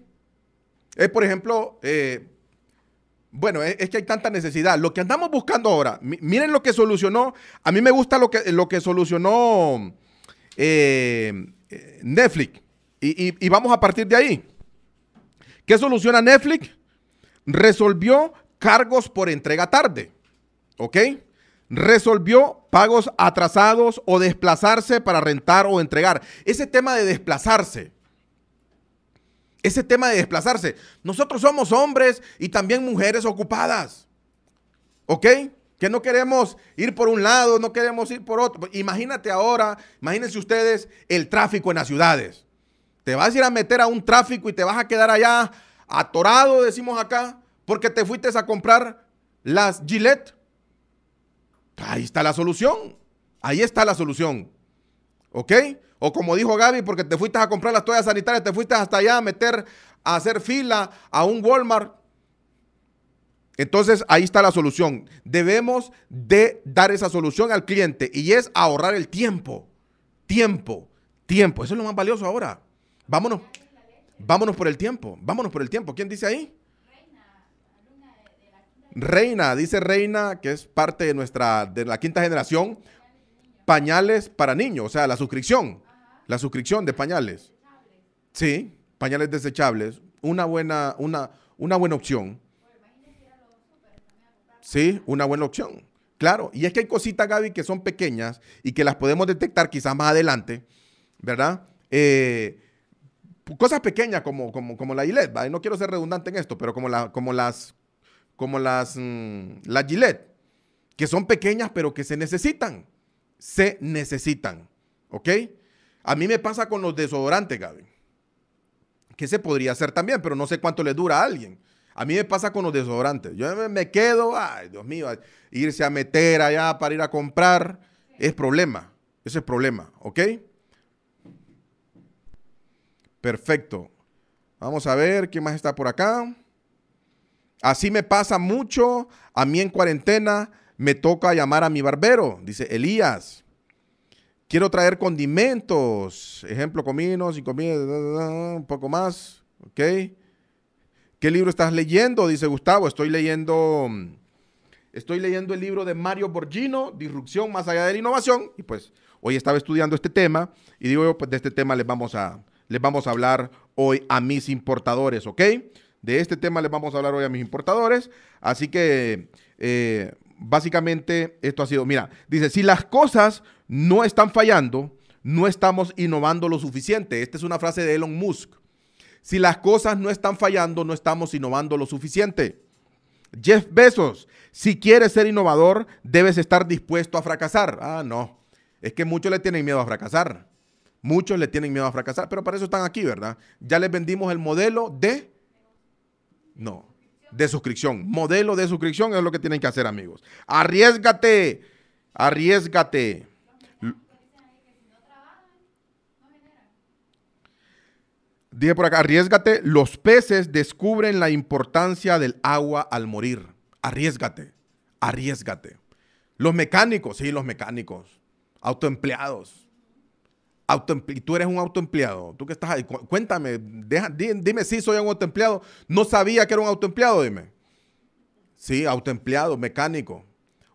Es, 0.95 1.09
por 1.09 1.23
ejemplo, 1.23 1.79
eh, 1.83 2.27
bueno, 3.31 3.61
es, 3.61 3.89
que 3.89 3.97
hay 3.97 4.03
tanta 4.03 4.29
necesidad. 4.29 4.79
Lo 4.79 4.93
que 4.93 5.01
andamos 5.01 5.29
buscando 5.29 5.69
ahora, 5.69 5.99
miren 6.01 6.51
lo 6.51 6.63
que 6.63 6.73
solucionó. 6.73 7.33
A 7.63 7.71
mí 7.71 7.81
me 7.81 7.91
gusta 7.91 8.17
lo 8.17 8.29
que, 8.29 8.51
lo 8.51 8.67
que 8.67 8.81
solucionó 8.81 9.93
eh, 10.57 11.45
Netflix. 12.01 12.61
Y, 12.99 13.45
y 13.45 13.49
vamos 13.49 13.71
a 13.71 13.79
partir 13.79 14.07
de 14.07 14.15
ahí. 14.15 14.43
¿Qué 15.65 15.77
soluciona 15.77 16.21
Netflix? 16.21 16.71
Resolvió 17.45 18.33
cargos 18.65 19.07
por 19.07 19.29
entrega 19.29 19.69
tarde. 19.69 20.11
¿Ok? 20.79 20.97
Resolvió 21.69 22.65
pagos 22.71 23.11
atrasados 23.15 24.01
o 24.05 24.17
desplazarse 24.17 25.01
para 25.01 25.21
rentar 25.21 25.67
o 25.67 25.79
entregar. 25.79 26.23
Ese 26.45 26.65
tema 26.65 26.95
de 26.95 27.05
desplazarse 27.05 27.91
ese 29.65 29.83
tema 29.83 30.09
de 30.09 30.17
desplazarse. 30.17 30.75
Nosotros 31.01 31.41
somos 31.41 31.71
hombres 31.71 32.21
y 32.37 32.49
también 32.49 32.85
mujeres 32.85 33.25
ocupadas. 33.25 34.07
¿Ok? 35.07 35.25
Que 35.79 35.89
no 35.89 36.03
queremos 36.03 36.55
ir 36.75 36.93
por 36.93 37.09
un 37.09 37.23
lado, 37.23 37.57
no 37.57 37.73
queremos 37.73 38.11
ir 38.11 38.23
por 38.23 38.39
otro. 38.39 38.69
Imagínate 38.73 39.31
ahora, 39.31 39.75
imagínense 40.03 40.37
ustedes 40.37 40.87
el 41.09 41.29
tráfico 41.29 41.71
en 41.71 41.77
las 41.77 41.87
ciudades. 41.87 42.45
Te 43.03 43.15
vas 43.15 43.33
a 43.33 43.37
ir 43.39 43.43
a 43.43 43.49
meter 43.49 43.81
a 43.81 43.87
un 43.87 44.05
tráfico 44.05 44.49
y 44.49 44.53
te 44.53 44.63
vas 44.63 44.77
a 44.77 44.87
quedar 44.87 45.09
allá 45.09 45.51
atorado, 45.87 46.61
decimos 46.61 46.99
acá, 46.99 47.39
porque 47.65 47.89
te 47.89 48.05
fuiste 48.05 48.29
a 48.35 48.45
comprar 48.45 49.07
las 49.43 49.81
Gillette. 49.85 50.35
Ahí 51.77 52.03
está 52.03 52.23
la 52.23 52.33
solución. 52.33 52.97
Ahí 53.41 53.61
está 53.61 53.85
la 53.85 53.95
solución. 53.95 54.51
¿Ok? 55.31 55.51
O 55.99 56.13
como 56.13 56.35
dijo 56.35 56.55
Gaby, 56.55 56.81
porque 56.81 57.03
te 57.03 57.17
fuiste 57.17 57.37
a 57.37 57.49
comprar 57.49 57.73
las 57.73 57.85
toallas 57.85 58.05
sanitarias, 58.05 58.43
te 58.43 58.53
fuiste 58.53 58.75
hasta 58.75 58.97
allá 58.97 59.17
a 59.17 59.21
meter, 59.21 59.65
a 60.03 60.15
hacer 60.15 60.41
fila 60.41 60.91
a 61.11 61.25
un 61.25 61.43
Walmart. 61.43 61.95
Entonces 63.57 64.03
ahí 64.07 64.23
está 64.23 64.41
la 64.41 64.51
solución. 64.51 65.09
Debemos 65.23 65.91
de 66.09 66.61
dar 66.65 66.91
esa 66.91 67.09
solución 67.09 67.51
al 67.51 67.65
cliente 67.65 68.11
y 68.13 68.33
es 68.33 68.51
ahorrar 68.53 68.93
el 68.95 69.07
tiempo. 69.07 69.67
Tiempo, 70.25 70.89
tiempo. 71.25 71.63
Eso 71.63 71.73
es 71.73 71.77
lo 71.77 71.83
más 71.83 71.95
valioso 71.95 72.25
ahora. 72.25 72.59
Vámonos. 73.07 73.41
Vámonos 74.17 74.55
por 74.55 74.67
el 74.67 74.77
tiempo. 74.77 75.17
Vámonos 75.21 75.51
por 75.51 75.61
el 75.61 75.69
tiempo. 75.69 75.95
¿Quién 75.95 76.09
dice 76.09 76.25
ahí? 76.25 76.53
Reina, 78.95 79.55
dice 79.57 79.81
Reina, 79.81 80.39
que 80.41 80.51
es 80.51 80.65
parte 80.65 81.03
de 81.03 81.13
nuestra, 81.13 81.65
de 81.65 81.83
la 81.83 81.99
quinta 81.99 82.21
generación, 82.21 82.79
pañales 83.65 84.29
para 84.29 84.55
niños, 84.55 84.85
o 84.85 84.89
sea, 84.89 85.05
la 85.05 85.17
suscripción. 85.17 85.83
La 86.27 86.37
suscripción 86.37 86.85
de 86.85 86.93
pañales. 86.93 87.51
Sí, 88.31 88.77
pañales 88.97 89.29
desechables. 89.29 90.01
Una 90.21 90.45
buena, 90.45 90.95
una, 90.97 91.29
una 91.57 91.75
buena 91.75 91.95
opción. 91.95 92.39
Sí, 94.61 95.01
una 95.05 95.25
buena 95.25 95.45
opción. 95.45 95.85
Claro, 96.17 96.49
y 96.53 96.65
es 96.65 96.73
que 96.73 96.79
hay 96.79 96.87
cositas, 96.87 97.27
Gaby, 97.27 97.51
que 97.51 97.63
son 97.63 97.83
pequeñas 97.83 98.39
y 98.63 98.71
que 98.71 98.85
las 98.85 98.95
podemos 98.95 99.27
detectar 99.27 99.69
quizás 99.69 99.95
más 99.95 100.11
adelante, 100.11 100.63
¿verdad? 101.19 101.67
Eh, 101.91 102.61
cosas 103.59 103.81
pequeñas 103.81 104.21
como, 104.21 104.51
como, 104.51 104.77
como 104.77 104.95
la 104.95 105.05
Gillette, 105.05 105.33
¿vale? 105.33 105.49
no 105.49 105.61
quiero 105.61 105.77
ser 105.77 105.91
redundante 105.91 106.29
en 106.29 106.37
esto, 106.37 106.57
pero 106.57 106.73
como, 106.73 106.89
la, 106.89 107.11
como 107.11 107.33
las, 107.33 107.75
como 108.35 108.59
las, 108.59 108.95
mm, 108.97 109.61
las 109.65 109.85
Gillette, 109.85 110.27
que 110.95 111.07
son 111.07 111.25
pequeñas 111.25 111.71
pero 111.73 111.93
que 111.93 112.03
se 112.03 112.17
necesitan, 112.17 112.85
se 113.37 113.77
necesitan, 113.81 114.69
¿ok? 115.09 115.29
A 116.03 116.15
mí 116.15 116.27
me 116.27 116.39
pasa 116.39 116.69
con 116.69 116.81
los 116.81 116.95
desodorantes, 116.95 117.59
Gaby. 117.59 117.83
Que 119.17 119.27
se 119.27 119.39
podría 119.39 119.71
hacer 119.71 119.91
también, 119.91 120.21
pero 120.21 120.35
no 120.35 120.45
sé 120.45 120.59
cuánto 120.59 120.83
le 120.83 120.93
dura 120.93 121.19
a 121.19 121.23
alguien. 121.23 121.59
A 121.95 122.05
mí 122.05 122.15
me 122.15 122.25
pasa 122.25 122.51
con 122.51 122.63
los 122.63 122.73
desodorantes. 122.73 123.35
Yo 123.35 123.69
me 123.69 123.89
quedo, 123.89 124.37
ay, 124.37 124.69
Dios 124.69 124.85
mío, 124.85 125.07
irse 125.49 125.83
a 125.83 125.89
meter 125.89 126.41
allá 126.41 126.77
para 126.77 126.93
ir 126.93 127.01
a 127.01 127.09
comprar 127.09 127.79
es 128.19 128.33
problema. 128.33 128.91
Ese 129.23 129.39
es 129.39 129.43
problema, 129.43 129.91
¿ok? 129.99 130.19
Perfecto. 133.21 133.89
Vamos 134.59 134.85
a 134.85 134.95
ver 134.95 135.29
quién 135.29 135.43
más 135.43 135.55
está 135.55 135.73
por 135.73 135.87
acá. 135.87 136.35
Así 137.65 137.89
me 137.89 138.03
pasa 138.03 138.37
mucho. 138.37 139.07
A 139.33 139.43
mí 139.43 139.59
en 139.59 139.69
cuarentena 139.69 140.51
me 140.77 140.93
toca 140.93 141.33
llamar 141.33 141.63
a 141.63 141.69
mi 141.71 141.81
barbero, 141.81 142.39
dice 142.43 142.67
Elías. 142.69 143.43
Quiero 144.47 144.69
traer 144.69 144.99
condimentos, 144.99 146.45
ejemplo, 146.47 146.83
cominos 146.83 147.39
y 147.39 147.41
comida, 147.41 147.75
un 148.55 148.67
poco 148.67 148.87
más, 148.87 149.43
¿ok? 149.61 149.81
¿Qué 151.17 151.31
libro 151.31 151.49
estás 151.49 151.73
leyendo? 151.73 152.27
Dice 152.27 152.45
Gustavo, 152.45 152.87
estoy 152.87 153.09
leyendo, 153.09 153.89
estoy 154.93 155.19
leyendo 155.19 155.55
el 155.55 155.59
libro 155.59 155.85
de 155.85 155.95
Mario 155.95 156.29
Borgino, 156.29 156.91
Disrupción 156.91 157.51
más 157.51 157.67
allá 157.67 157.87
de 157.87 157.93
la 157.93 157.97
innovación, 157.97 158.51
y 158.59 158.61
pues 158.61 158.93
hoy 159.21 159.37
estaba 159.37 159.57
estudiando 159.57 159.95
este 159.95 160.09
tema, 160.09 160.53
y 160.79 160.87
digo, 160.87 161.17
pues 161.17 161.31
de 161.31 161.37
este 161.37 161.49
tema 161.49 161.75
les 161.75 161.87
vamos 161.87 162.13
a, 162.13 162.45
les 162.67 162.79
vamos 162.79 163.07
a 163.07 163.09
hablar 163.09 163.49
hoy 163.73 164.05
a 164.07 164.21
mis 164.21 164.49
importadores, 164.49 165.25
¿ok? 165.25 165.41
De 166.05 166.19
este 166.19 166.37
tema 166.37 166.61
les 166.61 166.71
vamos 166.71 166.93
a 166.93 166.97
hablar 166.97 167.13
hoy 167.13 167.25
a 167.25 167.29
mis 167.29 167.41
importadores, 167.41 168.09
así 168.41 168.67
que... 168.67 169.29
Eh, 169.57 170.13
básicamente 170.37 171.39
esto 171.41 171.63
ha 171.63 171.67
sido, 171.67 171.85
mira, 171.85 172.09
dice, 172.27 172.49
si 172.49 172.61
las 172.61 172.83
cosas 172.83 173.41
no 173.67 174.03
están 174.03 174.31
fallando, 174.31 174.95
no 175.23 175.47
estamos 175.47 175.93
innovando 175.97 176.49
lo 176.49 176.59
suficiente. 176.59 177.21
Esta 177.21 177.37
es 177.37 177.43
una 177.43 177.57
frase 177.57 177.83
de 177.83 177.95
Elon 177.95 178.15
Musk. 178.15 178.51
Si 179.21 179.39
las 179.39 179.57
cosas 179.57 179.97
no 179.97 180.11
están 180.11 180.37
fallando, 180.37 180.83
no 180.83 180.93
estamos 180.93 181.33
innovando 181.33 181.77
lo 181.77 181.87
suficiente. 181.87 182.61
Jeff 183.41 183.65
Bezos, 183.71 184.27
si 184.51 184.79
quieres 184.79 185.13
ser 185.13 185.25
innovador, 185.25 185.87
debes 186.03 186.37
estar 186.37 186.67
dispuesto 186.67 187.17
a 187.17 187.23
fracasar. 187.23 187.79
Ah, 187.81 188.03
no. 188.05 188.39
Es 188.81 188.93
que 188.93 189.03
muchos 189.03 189.31
le 189.31 189.39
tienen 189.39 189.65
miedo 189.65 189.79
a 189.79 189.85
fracasar. 189.85 190.47
Muchos 191.01 191.39
le 191.39 191.47
tienen 191.47 191.73
miedo 191.73 191.87
a 191.87 191.91
fracasar, 191.91 192.29
pero 192.29 192.43
para 192.43 192.57
eso 192.57 192.65
están 192.65 192.85
aquí, 192.85 193.03
¿verdad? 193.03 193.37
Ya 193.59 193.79
les 193.79 193.89
vendimos 193.89 194.31
el 194.31 194.37
modelo 194.37 194.95
de... 194.95 195.34
No, 196.55 196.87
de 197.31 197.47
suscripción. 197.47 198.07
Modelo 198.07 198.55
de 198.55 198.67
suscripción 198.67 199.13
es 199.13 199.21
lo 199.21 199.31
que 199.31 199.39
tienen 199.39 199.59
que 199.59 199.67
hacer, 199.67 199.85
amigos. 199.85 200.23
Arriesgate, 200.47 201.61
arriesgate. 202.13 203.27
Dije 208.51 208.73
por 208.73 208.85
acá, 208.85 208.99
arriesgate. 208.99 209.61
Los 209.63 209.97
peces 209.97 210.53
descubren 210.53 211.19
la 211.19 211.29
importancia 211.29 212.17
del 212.19 212.39
agua 212.41 212.87
al 212.89 213.05
morir. 213.05 213.47
Arriesgate, 213.81 214.53
arriesgate. 215.01 215.77
Los 216.37 216.53
mecánicos, 216.53 217.17
sí, 217.17 217.31
los 217.31 217.43
mecánicos. 217.43 218.21
Autoempleados. 218.61 219.64
Y 221.07 221.21
tú 221.21 221.35
eres 221.35 221.47
un 221.47 221.57
autoempleado. 221.57 222.33
Tú 222.37 222.45
que 222.45 222.53
estás 222.53 222.69
ahí, 222.71 222.83
cuéntame, 222.83 223.59
dime, 223.59 224.63
si 224.63 224.81
soy 224.81 224.97
un 224.97 225.07
autoempleado. 225.07 225.61
No 225.87 226.05
sabía 226.05 226.45
que 226.45 226.53
era 226.53 226.61
un 226.61 226.67
autoempleado, 226.67 227.21
dime. 227.21 227.51
Sí, 228.55 228.85
autoempleado, 228.85 229.57
mecánico. 229.57 230.25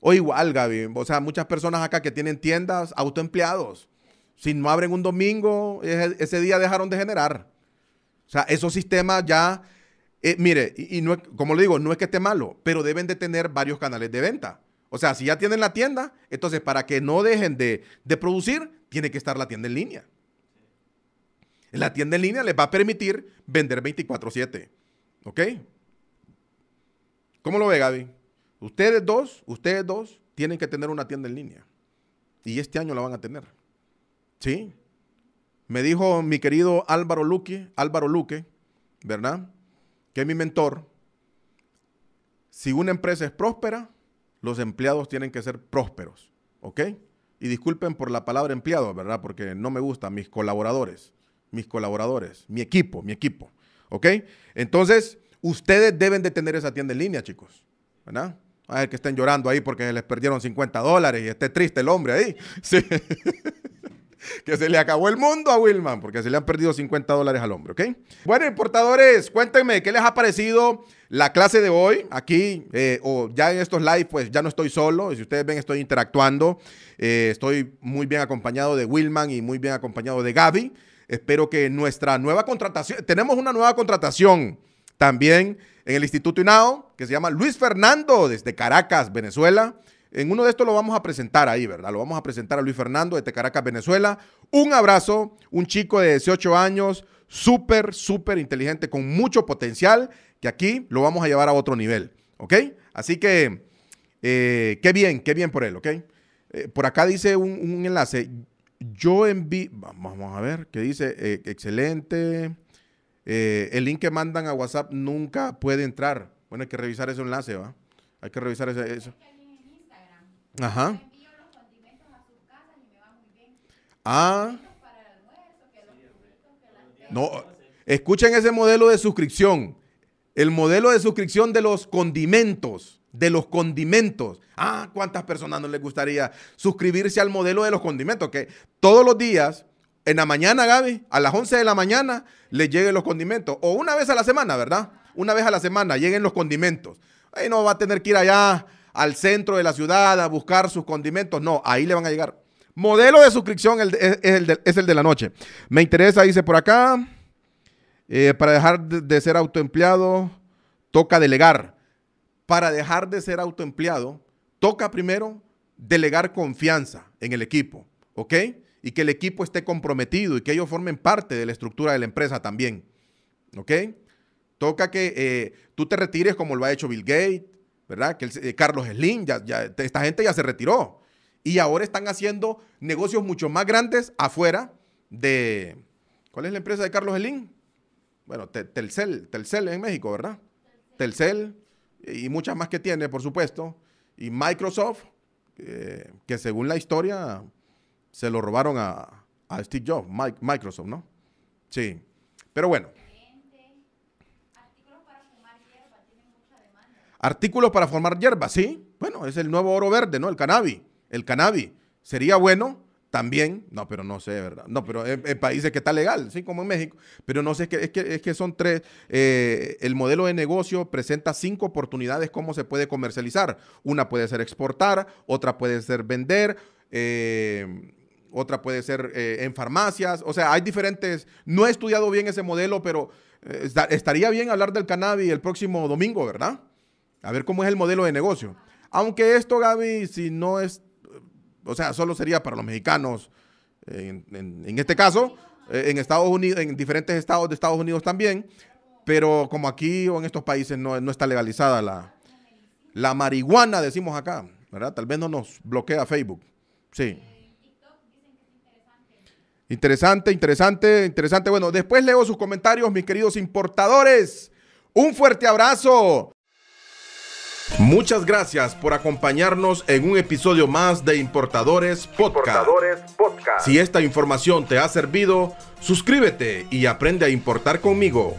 O 0.01 0.13
igual, 0.13 0.53
Gaby. 0.53 0.89
O 0.95 1.05
sea, 1.05 1.21
muchas 1.21 1.47
personas 1.47 1.83
acá 1.83 2.01
que 2.01 2.11
tienen 2.11 2.39
tiendas, 2.39 2.95
autoempleados. 2.97 3.89
Si 4.37 4.55
no 4.55 4.71
abren 4.71 4.93
un 4.93 5.03
domingo, 5.03 5.81
ese 5.83 6.41
día 6.41 6.59
dejaron 6.59 6.89
de 6.89 6.97
generar. 6.97 7.47
O 8.27 8.31
sea, 8.31 8.43
esos 8.43 8.73
sistemas 8.73 9.25
ya, 9.27 9.63
eh, 10.23 10.37
mire, 10.39 10.73
y, 10.77 11.03
no 11.03 11.21
como 11.37 11.55
le 11.55 11.63
digo, 11.63 11.79
no 11.79 11.93
es 11.93 11.99
que 11.99 12.05
esté 12.05 12.21
malo, 12.21 12.59
pero 12.63 12.83
deben 12.83 13.07
de 13.07 13.17
tener 13.17 13.49
varios 13.49 13.79
canales 13.79 14.11
de 14.11 14.21
venta. 14.21 14.61
O 14.89 14.99
sea, 14.99 15.15
si 15.15 15.25
ya 15.27 15.37
tienen 15.37 15.61
la 15.61 15.73
tienda, 15.73 16.15
entonces 16.31 16.61
para 16.61 16.87
que 16.87 17.01
no 17.01 17.23
dejen 17.23 17.57
de, 17.57 17.85
producir, 18.21 18.80
tiene 18.91 19.11
que 19.11 19.17
estar 19.17 19.39
la 19.39 19.49
tienda 19.49 19.69
en 19.69 19.75
línea. 19.75 20.05
La 21.73 21.95
tienda 21.95 22.17
en 22.17 22.23
línea 22.23 22.43
les 22.43 22.55
va 22.55 22.65
a 22.65 22.71
permitir 22.71 23.33
vender 23.47 23.83
24/7. 23.83 24.69
¿Ok? 25.25 25.41
¿Cómo 27.43 27.59
lo 27.59 27.69
ve, 27.69 27.79
Gaby? 27.79 28.11
Ustedes 28.59 29.05
dos, 29.07 29.43
ustedes 29.47 29.87
dos 29.87 30.21
tienen 30.35 30.59
que 30.59 30.69
tener 30.69 30.91
una 30.91 31.09
tienda 31.09 31.29
en 31.29 31.35
línea. 31.35 31.67
Y 32.45 32.59
este 32.59 32.79
año 32.79 32.95
la 32.95 33.01
van 33.01 33.15
a 33.15 33.21
tener. 33.21 33.45
¿Sí? 34.41 34.75
Me 35.69 35.83
dijo 35.83 36.23
mi 36.23 36.39
querido 36.39 36.85
Álvaro 36.89 37.23
Luque, 37.23 37.71
Álvaro 37.77 38.09
Luque, 38.09 38.45
¿verdad? 39.05 39.51
Que 40.13 40.23
es 40.23 40.27
mi 40.27 40.35
mentor. 40.35 40.87
Si 42.51 42.73
una 42.73 42.91
empresa 42.91 43.25
es 43.25 43.31
próspera, 43.31 43.91
los 44.41 44.59
empleados 44.59 45.09
tienen 45.09 45.31
que 45.31 45.43
ser 45.43 45.63
prósperos, 45.63 46.33
¿ok? 46.61 46.81
Y 47.41 47.49
disculpen 47.49 47.95
por 47.95 48.11
la 48.11 48.25
palabra 48.25 48.53
empleado, 48.53 48.95
¿verdad? 48.95 49.21
Porque 49.21 49.55
no 49.55 49.71
me 49.71 49.81
gustan 49.81 50.15
mis 50.15 50.29
colaboradores, 50.29 51.13
mis 51.51 51.67
colaboradores, 51.67 52.45
mi 52.49 52.61
equipo, 52.61 53.03
mi 53.03 53.13
equipo, 53.13 53.51
¿ok? 53.89 54.07
Entonces, 54.55 55.19
ustedes 55.41 55.99
deben 55.99 56.23
de 56.23 56.31
tener 56.31 56.55
esa 56.55 56.73
tienda 56.73 56.93
en 56.93 56.99
línea, 56.99 57.23
chicos, 57.23 57.65
¿verdad? 58.05 58.37
A 58.69 58.81
ver 58.81 58.89
que 58.89 58.97
estén 58.97 59.17
llorando 59.17 59.51
ahí 59.51 59.61
porque 59.61 59.93
les 59.93 60.03
perdieron 60.03 60.41
50 60.41 60.79
dólares 60.81 61.23
y 61.25 61.29
esté 61.29 61.49
triste 61.49 61.81
el 61.81 61.89
hombre 61.89 62.13
ahí. 62.13 62.37
Sí. 62.63 62.85
que 64.45 64.57
se 64.57 64.69
le 64.69 64.79
acabó 64.79 65.09
el 65.09 65.17
mundo 65.17 65.51
a 65.51 65.59
Wilman 65.59 66.01
porque 66.01 66.23
se 66.23 66.31
le 66.31 66.37
han 66.37 66.45
perdido 66.45 66.73
50 66.73 67.13
dólares 67.13 67.43
al 67.43 67.53
hombre, 67.53 67.73
¿ok? 67.73 67.97
Bueno, 68.25 68.47
importadores, 68.47 69.31
cuéntenme 69.31 69.83
qué 69.83 69.93
les 69.93 70.03
ha 70.03 70.15
parecido 70.15 70.85
la 71.09 71.33
clase 71.33 71.61
de 71.61 71.69
hoy 71.69 72.07
aquí 72.11 72.67
eh, 72.73 73.01
o 73.03 73.31
ya 73.35 73.53
en 73.53 73.59
estos 73.59 73.83
live, 73.83 74.07
pues 74.07 74.31
ya 74.31 74.43
no 74.43 74.49
estoy 74.49 74.71
solo. 74.71 75.15
Si 75.15 75.23
ustedes 75.23 75.45
ven, 75.45 75.59
estoy 75.59 75.81
interactuando. 75.81 76.59
Eh, 76.99 77.29
estoy 77.33 77.75
muy 77.81 78.07
bien 78.07 78.21
acompañado 78.21 78.77
de 78.77 78.85
Wilman 78.85 79.31
y 79.31 79.43
muy 79.43 79.59
bien 79.59 79.75
acompañado 79.75 80.23
de 80.23 80.33
Gaby. 80.33 80.73
Espero 81.09 81.51
que 81.51 81.69
nuestra 81.69 82.19
nueva 82.19 82.45
contratación, 82.45 83.05
tenemos 83.05 83.37
una 83.37 83.53
nueva 83.53 83.75
contratación 83.75 84.59
también 84.97 85.59
en 85.85 85.97
el 85.97 86.05
Instituto 86.05 86.41
INAO 86.41 86.93
que 86.97 87.07
se 87.07 87.13
llama 87.13 87.31
Luis 87.31 87.57
Fernando 87.57 88.29
desde 88.29 88.55
Caracas, 88.55 89.13
Venezuela. 89.13 89.75
En 90.13 90.31
uno 90.31 90.43
de 90.45 90.51
estos 90.51 90.67
lo 90.67 90.75
vamos 90.75 90.97
a 90.97 91.03
presentar 91.03 91.49
ahí, 91.49 91.67
¿verdad? 91.67 91.93
Lo 91.93 91.99
vamos 91.99 92.19
a 92.19 92.23
presentar 92.23 92.59
a 92.59 92.63
Luis 92.63 92.75
Fernando 92.75 93.21
de 93.21 93.33
Caracas, 93.33 93.63
Venezuela. 93.63 94.19
Un 94.51 94.73
abrazo, 94.73 95.37
un 95.51 95.67
chico 95.67 96.01
de 96.01 96.11
18 96.11 96.57
años, 96.57 97.05
súper, 97.29 97.95
súper 97.95 98.39
inteligente, 98.39 98.91
con 98.91 99.09
mucho 99.09 99.47
potencial, 99.47 100.11
que 100.41 100.49
aquí 100.49 100.87
lo 100.91 101.03
vamos 101.03 101.25
a 101.25 101.29
llevar 101.29 101.49
a 101.49 101.53
otro 101.53 101.77
nivel, 101.77 102.11
¿ok? 102.39 102.55
Así 102.93 103.19
que, 103.19 103.63
eh, 104.23 104.81
qué 104.83 104.93
bien, 104.93 105.21
qué 105.21 105.33
bien 105.33 105.51
por 105.51 105.63
él, 105.63 105.77
¿ok? 105.77 105.87
Eh, 105.87 106.69
por 106.73 106.87
acá 106.87 107.07
dice 107.07 107.37
un, 107.37 107.87
enlace. 107.87 108.31
Yo 108.81 109.27
envío, 109.27 109.71
vamos 109.73 110.37
a 110.37 110.41
ver, 110.41 110.67
¿qué 110.73 110.81
dice? 110.81 111.15
Eh, 111.19 111.43
excelente. 111.45 112.57
el 113.25 113.85
link 113.85 114.01
que 114.01 114.11
mandan 114.11 114.49
a 114.49 114.55
WhatsApp 114.55 114.91
nunca 114.91 115.61
puede 115.61 115.85
entrar. 115.85 116.33
Bueno, 116.49 116.63
hay 116.63 116.69
que 116.69 116.77
revisar 116.77 117.09
ese 117.11 117.21
enlace, 117.21 117.55
¿va? 117.55 117.75
Hay 118.21 118.31
que 118.31 118.41
revisar 118.41 118.69
ese, 118.71 118.93
eso. 118.93 119.15
Ajá. 120.59 121.01
Ah. 124.05 124.57
No, 127.11 127.45
escuchen 127.87 128.35
ese 128.35 128.51
modelo 128.51 128.89
de 128.89 128.99
suscripción. 128.99 129.77
El 130.35 130.51
modelo 130.51 130.91
de 130.91 131.01
suscripción 131.01 131.53
de 131.53 131.61
los 131.61 131.87
condimentos. 131.87 133.01
De 133.13 133.31
los 133.31 133.47
condimentos. 133.47 134.41
Ah, 134.57 134.91
¿cuántas 134.93 135.25
personas 135.25 135.61
no 135.61 135.69
les 135.69 135.81
gustaría 135.81 136.31
suscribirse 136.57 137.21
al 137.21 137.31
modelo 137.31 137.65
de 137.65 137.73
los 137.73 137.81
condimentos? 137.81 138.31
Que 138.31 138.49
todos 138.79 139.05
los 139.05 139.19
días, 139.19 139.67
en 140.05 140.17
la 140.17 140.27
mañana, 140.27 140.67
Gaby, 140.67 141.07
a 141.11 141.19
las 141.19 141.35
11 141.35 141.57
de 141.57 141.65
la 141.65 141.75
mañana, 141.75 142.25
les 142.51 142.71
lleguen 142.71 142.95
los 142.95 143.03
condimentos. 143.03 143.59
O 143.61 143.73
una 143.73 143.97
vez 143.97 144.09
a 144.09 144.15
la 144.15 144.23
semana, 144.23 144.57
¿verdad? 144.57 144.91
Una 145.15 145.35
vez 145.35 145.45
a 145.45 145.51
la 145.51 145.61
semana 145.61 145.97
lleguen 145.97 146.23
los 146.23 146.33
condimentos. 146.33 146.99
Ahí 147.33 147.49
no 147.49 147.65
va 147.65 147.73
a 147.73 147.79
tener 147.79 148.03
que 148.03 148.11
ir 148.11 148.17
allá 148.17 148.67
al 148.93 149.15
centro 149.15 149.57
de 149.57 149.63
la 149.63 149.73
ciudad 149.73 150.21
a 150.21 150.27
buscar 150.27 150.71
sus 150.71 150.85
condimentos. 150.85 151.41
No, 151.41 151.63
ahí 151.65 151.87
le 151.87 151.95
van 151.95 152.07
a 152.07 152.11
llegar. 152.11 152.41
Modelo 152.75 153.21
de 153.21 153.31
suscripción 153.31 153.79
es, 153.81 154.19
el 154.23 154.47
de, 154.87 154.95
la 154.95 155.03
noche. 155.03 155.33
Me 155.69 155.83
interesa, 155.83 156.23
dice 156.23 156.43
por 156.43 156.57
acá, 156.57 156.97
eh, 158.09 158.35
para 158.35 158.53
dejar 158.53 158.89
de, 158.89 159.21
ser 159.21 159.37
autoempleado, 159.37 160.31
toca 160.91 161.21
delegar. 161.21 161.77
Para 162.47 162.71
dejar 162.71 163.09
de 163.09 163.21
ser 163.21 163.39
autoempleado, 163.39 164.21
toca 164.59 164.91
primero 164.91 165.43
delegar 165.77 166.33
confianza 166.33 167.07
en 167.21 167.33
el 167.33 167.43
equipo, 167.43 167.87
¿ok? 168.15 168.35
Y 168.83 168.93
que 168.93 169.03
el 169.03 169.09
equipo 169.09 169.45
esté 169.45 169.63
comprometido 169.63 170.37
y 170.37 170.41
que 170.41 170.53
ellos 170.53 170.69
formen 170.69 170.97
parte 170.97 171.35
de 171.35 171.47
la 171.47 171.53
estructura 171.53 171.93
de 171.93 171.99
la 171.99 172.07
empresa 172.07 172.43
también, 172.43 172.85
¿ok? 173.57 173.73
Toca 174.59 174.91
que 174.91 175.15
eh, 175.17 175.53
tú 175.75 175.87
te 175.87 175.97
retires 175.97 176.35
como 176.35 176.57
lo 176.57 176.65
ha 176.65 176.73
hecho 176.73 176.89
Bill 176.89 177.05
Gates, 177.05 177.43
¿verdad? 177.91 178.17
Que 178.17 178.27
eh, 178.27 178.55
Carlos 178.55 178.87
Slim, 178.87 179.27
ya, 179.27 179.65
esta 179.77 180.03
gente 180.03 180.23
ya 180.23 180.33
se 180.33 180.45
retiró. 180.45 181.03
Y 181.43 181.59
ahora 181.59 181.83
están 181.83 182.07
haciendo 182.07 182.63
negocios 182.79 183.25
mucho 183.25 183.49
más 183.49 183.67
grandes 183.67 184.13
afuera 184.17 184.73
de... 185.11 185.77
¿Cuál 186.31 186.47
es 186.47 186.53
la 186.53 186.59
empresa 186.59 186.85
de 186.85 186.91
Carlos 186.93 187.17
Slim? 187.17 187.51
Bueno, 188.27 188.49
Telcel, 188.49 189.27
Telcel 189.29 189.67
en 189.67 189.81
México, 189.81 190.13
¿verdad? 190.13 190.39
Telcel 190.99 191.57
y 192.07 192.29
muchas 192.29 192.55
más 192.55 192.69
que 192.69 192.79
tiene, 192.79 193.09
por 193.09 193.23
supuesto. 193.23 193.77
Y 194.17 194.31
Microsoft, 194.31 195.03
eh, 195.59 196.13
que 196.27 196.39
según 196.39 196.69
la 196.69 196.77
historia 196.77 197.43
se 198.13 198.31
lo 198.31 198.41
robaron 198.41 198.77
a, 198.79 199.25
a 199.49 199.65
Steve 199.65 199.85
Jobs, 199.85 200.09
Microsoft, 200.41 200.87
¿no? 200.87 201.05
Sí. 201.71 202.01
Pero 202.53 202.69
bueno, 202.69 202.91
Artículos 207.21 207.71
para 207.71 207.87
formar 207.87 208.19
hierba, 208.19 208.49
sí. 208.49 208.83
Bueno, 208.99 209.27
es 209.27 209.37
el 209.37 209.51
nuevo 209.51 209.73
oro 209.75 209.91
verde, 209.91 210.19
¿no? 210.19 210.29
El 210.29 210.37
cannabis. 210.37 210.81
El 211.11 211.25
cannabis. 211.25 211.71
Sería 212.03 212.37
bueno 212.37 212.83
también, 213.11 213.67
no, 213.71 213.87
pero 213.89 214.05
no 214.05 214.21
sé, 214.21 214.41
¿verdad? 214.41 214.65
No, 214.69 214.85
pero 214.85 215.05
en, 215.05 215.23
países 215.39 215.71
que 215.71 215.79
está 215.79 215.93
legal, 215.93 216.31
sí, 216.31 216.43
como 216.43 216.63
en 216.63 216.69
México. 216.69 216.97
Pero 217.27 217.43
no 217.43 217.55
sé, 217.55 217.65
es 217.65 217.69
que, 217.69 217.77
es 217.77 217.91
que, 217.91 218.15
es 218.15 218.23
que 218.23 218.33
son 218.33 218.57
tres. 218.57 218.83
Eh, 219.09 219.77
el 219.81 219.95
modelo 219.95 220.27
de 220.27 220.35
negocio 220.35 220.91
presenta 220.91 221.35
cinco 221.35 221.67
oportunidades 221.67 222.31
cómo 222.31 222.55
se 222.55 222.65
puede 222.65 222.89
comercializar. 222.89 223.59
Una 223.83 224.09
puede 224.09 224.27
ser 224.27 224.41
exportar, 224.41 225.07
otra 225.27 225.59
puede 225.59 225.83
ser 225.83 226.05
vender. 226.05 226.57
Eh, 226.91 227.93
otra 228.33 228.63
puede 228.63 228.83
ser 228.83 229.11
eh, 229.15 229.39
en 229.41 229.55
farmacias, 229.55 230.23
o 230.25 230.33
sea, 230.33 230.53
hay 230.53 230.61
diferentes, 230.61 231.27
no 231.45 231.67
he 231.67 231.71
estudiado 231.71 232.09
bien 232.13 232.29
ese 232.29 232.45
modelo, 232.45 232.81
pero 232.81 233.11
estaría 233.89 234.31
bien 234.31 234.51
hablar 234.51 234.73
del 234.73 234.87
cannabis 234.87 235.33
el 235.33 235.41
próximo 235.41 235.89
domingo, 235.89 236.25
¿verdad? 236.25 236.61
A 237.23 237.33
ver 237.33 237.45
cómo 237.45 237.63
es 237.63 237.69
el 237.69 237.77
modelo 237.77 238.05
de 238.05 238.13
negocio. 238.13 238.57
Aunque 238.91 239.37
esto, 239.37 239.59
Gaby, 239.59 240.07
si 240.07 240.31
no 240.31 240.61
es, 240.61 240.83
o 241.65 241.75
sea, 241.75 241.93
solo 241.93 242.15
sería 242.15 242.43
para 242.43 242.57
los 242.57 242.65
mexicanos, 242.65 243.31
en, 243.87 244.79
este 244.79 244.97
caso, 244.97 245.35
eh, 245.71 245.85
en 245.87 245.99
Estados 245.99 246.29
Unidos, 246.29 246.61
en 246.61 246.77
diferentes 246.77 247.17
estados 247.17 247.49
de 247.49 247.55
Estados 247.55 247.79
Unidos 247.79 248.03
también, 248.03 248.49
pero 249.05 249.49
como 249.51 249.69
aquí 249.69 250.09
o 250.09 250.19
en 250.19 250.25
estos 250.25 250.43
países 250.43 250.79
no, 250.79 250.97
está 251.11 251.27
legalizada 251.27 251.83
la, 251.83 252.15
la 252.93 253.15
marihuana, 253.15 253.81
decimos 253.81 254.17
acá, 254.17 254.47
¿verdad? 254.71 254.93
Tal 254.93 255.07
vez 255.07 255.19
no 255.19 255.29
nos 255.29 255.61
bloquea 255.63 256.07
Facebook. 256.07 256.41
Sí. 256.93 257.19
Interesante, 259.69 260.33
interesante, 260.33 261.07
interesante. 261.07 261.49
Bueno, 261.49 261.71
después 261.71 262.05
leo 262.05 262.25
sus 262.25 262.37
comentarios, 262.37 262.91
mis 262.91 263.05
queridos 263.05 263.37
importadores. 263.37 264.51
Un 264.93 265.15
fuerte 265.15 265.47
abrazo. 265.47 266.33
Muchas 267.79 268.27
gracias 268.27 268.75
por 268.75 268.93
acompañarnos 268.93 269.85
en 269.87 270.11
un 270.11 270.19
episodio 270.19 270.67
más 270.67 271.05
de 271.05 271.17
Importadores 271.17 272.07
Podcast. 272.07 272.69
Si 273.61 273.79
esta 273.79 274.03
información 274.03 274.67
te 274.67 274.79
ha 274.79 274.89
servido, 274.89 275.55
suscríbete 275.81 276.67
y 276.71 276.87
aprende 276.87 277.25
a 277.25 277.31
importar 277.31 277.81
conmigo. 277.81 278.37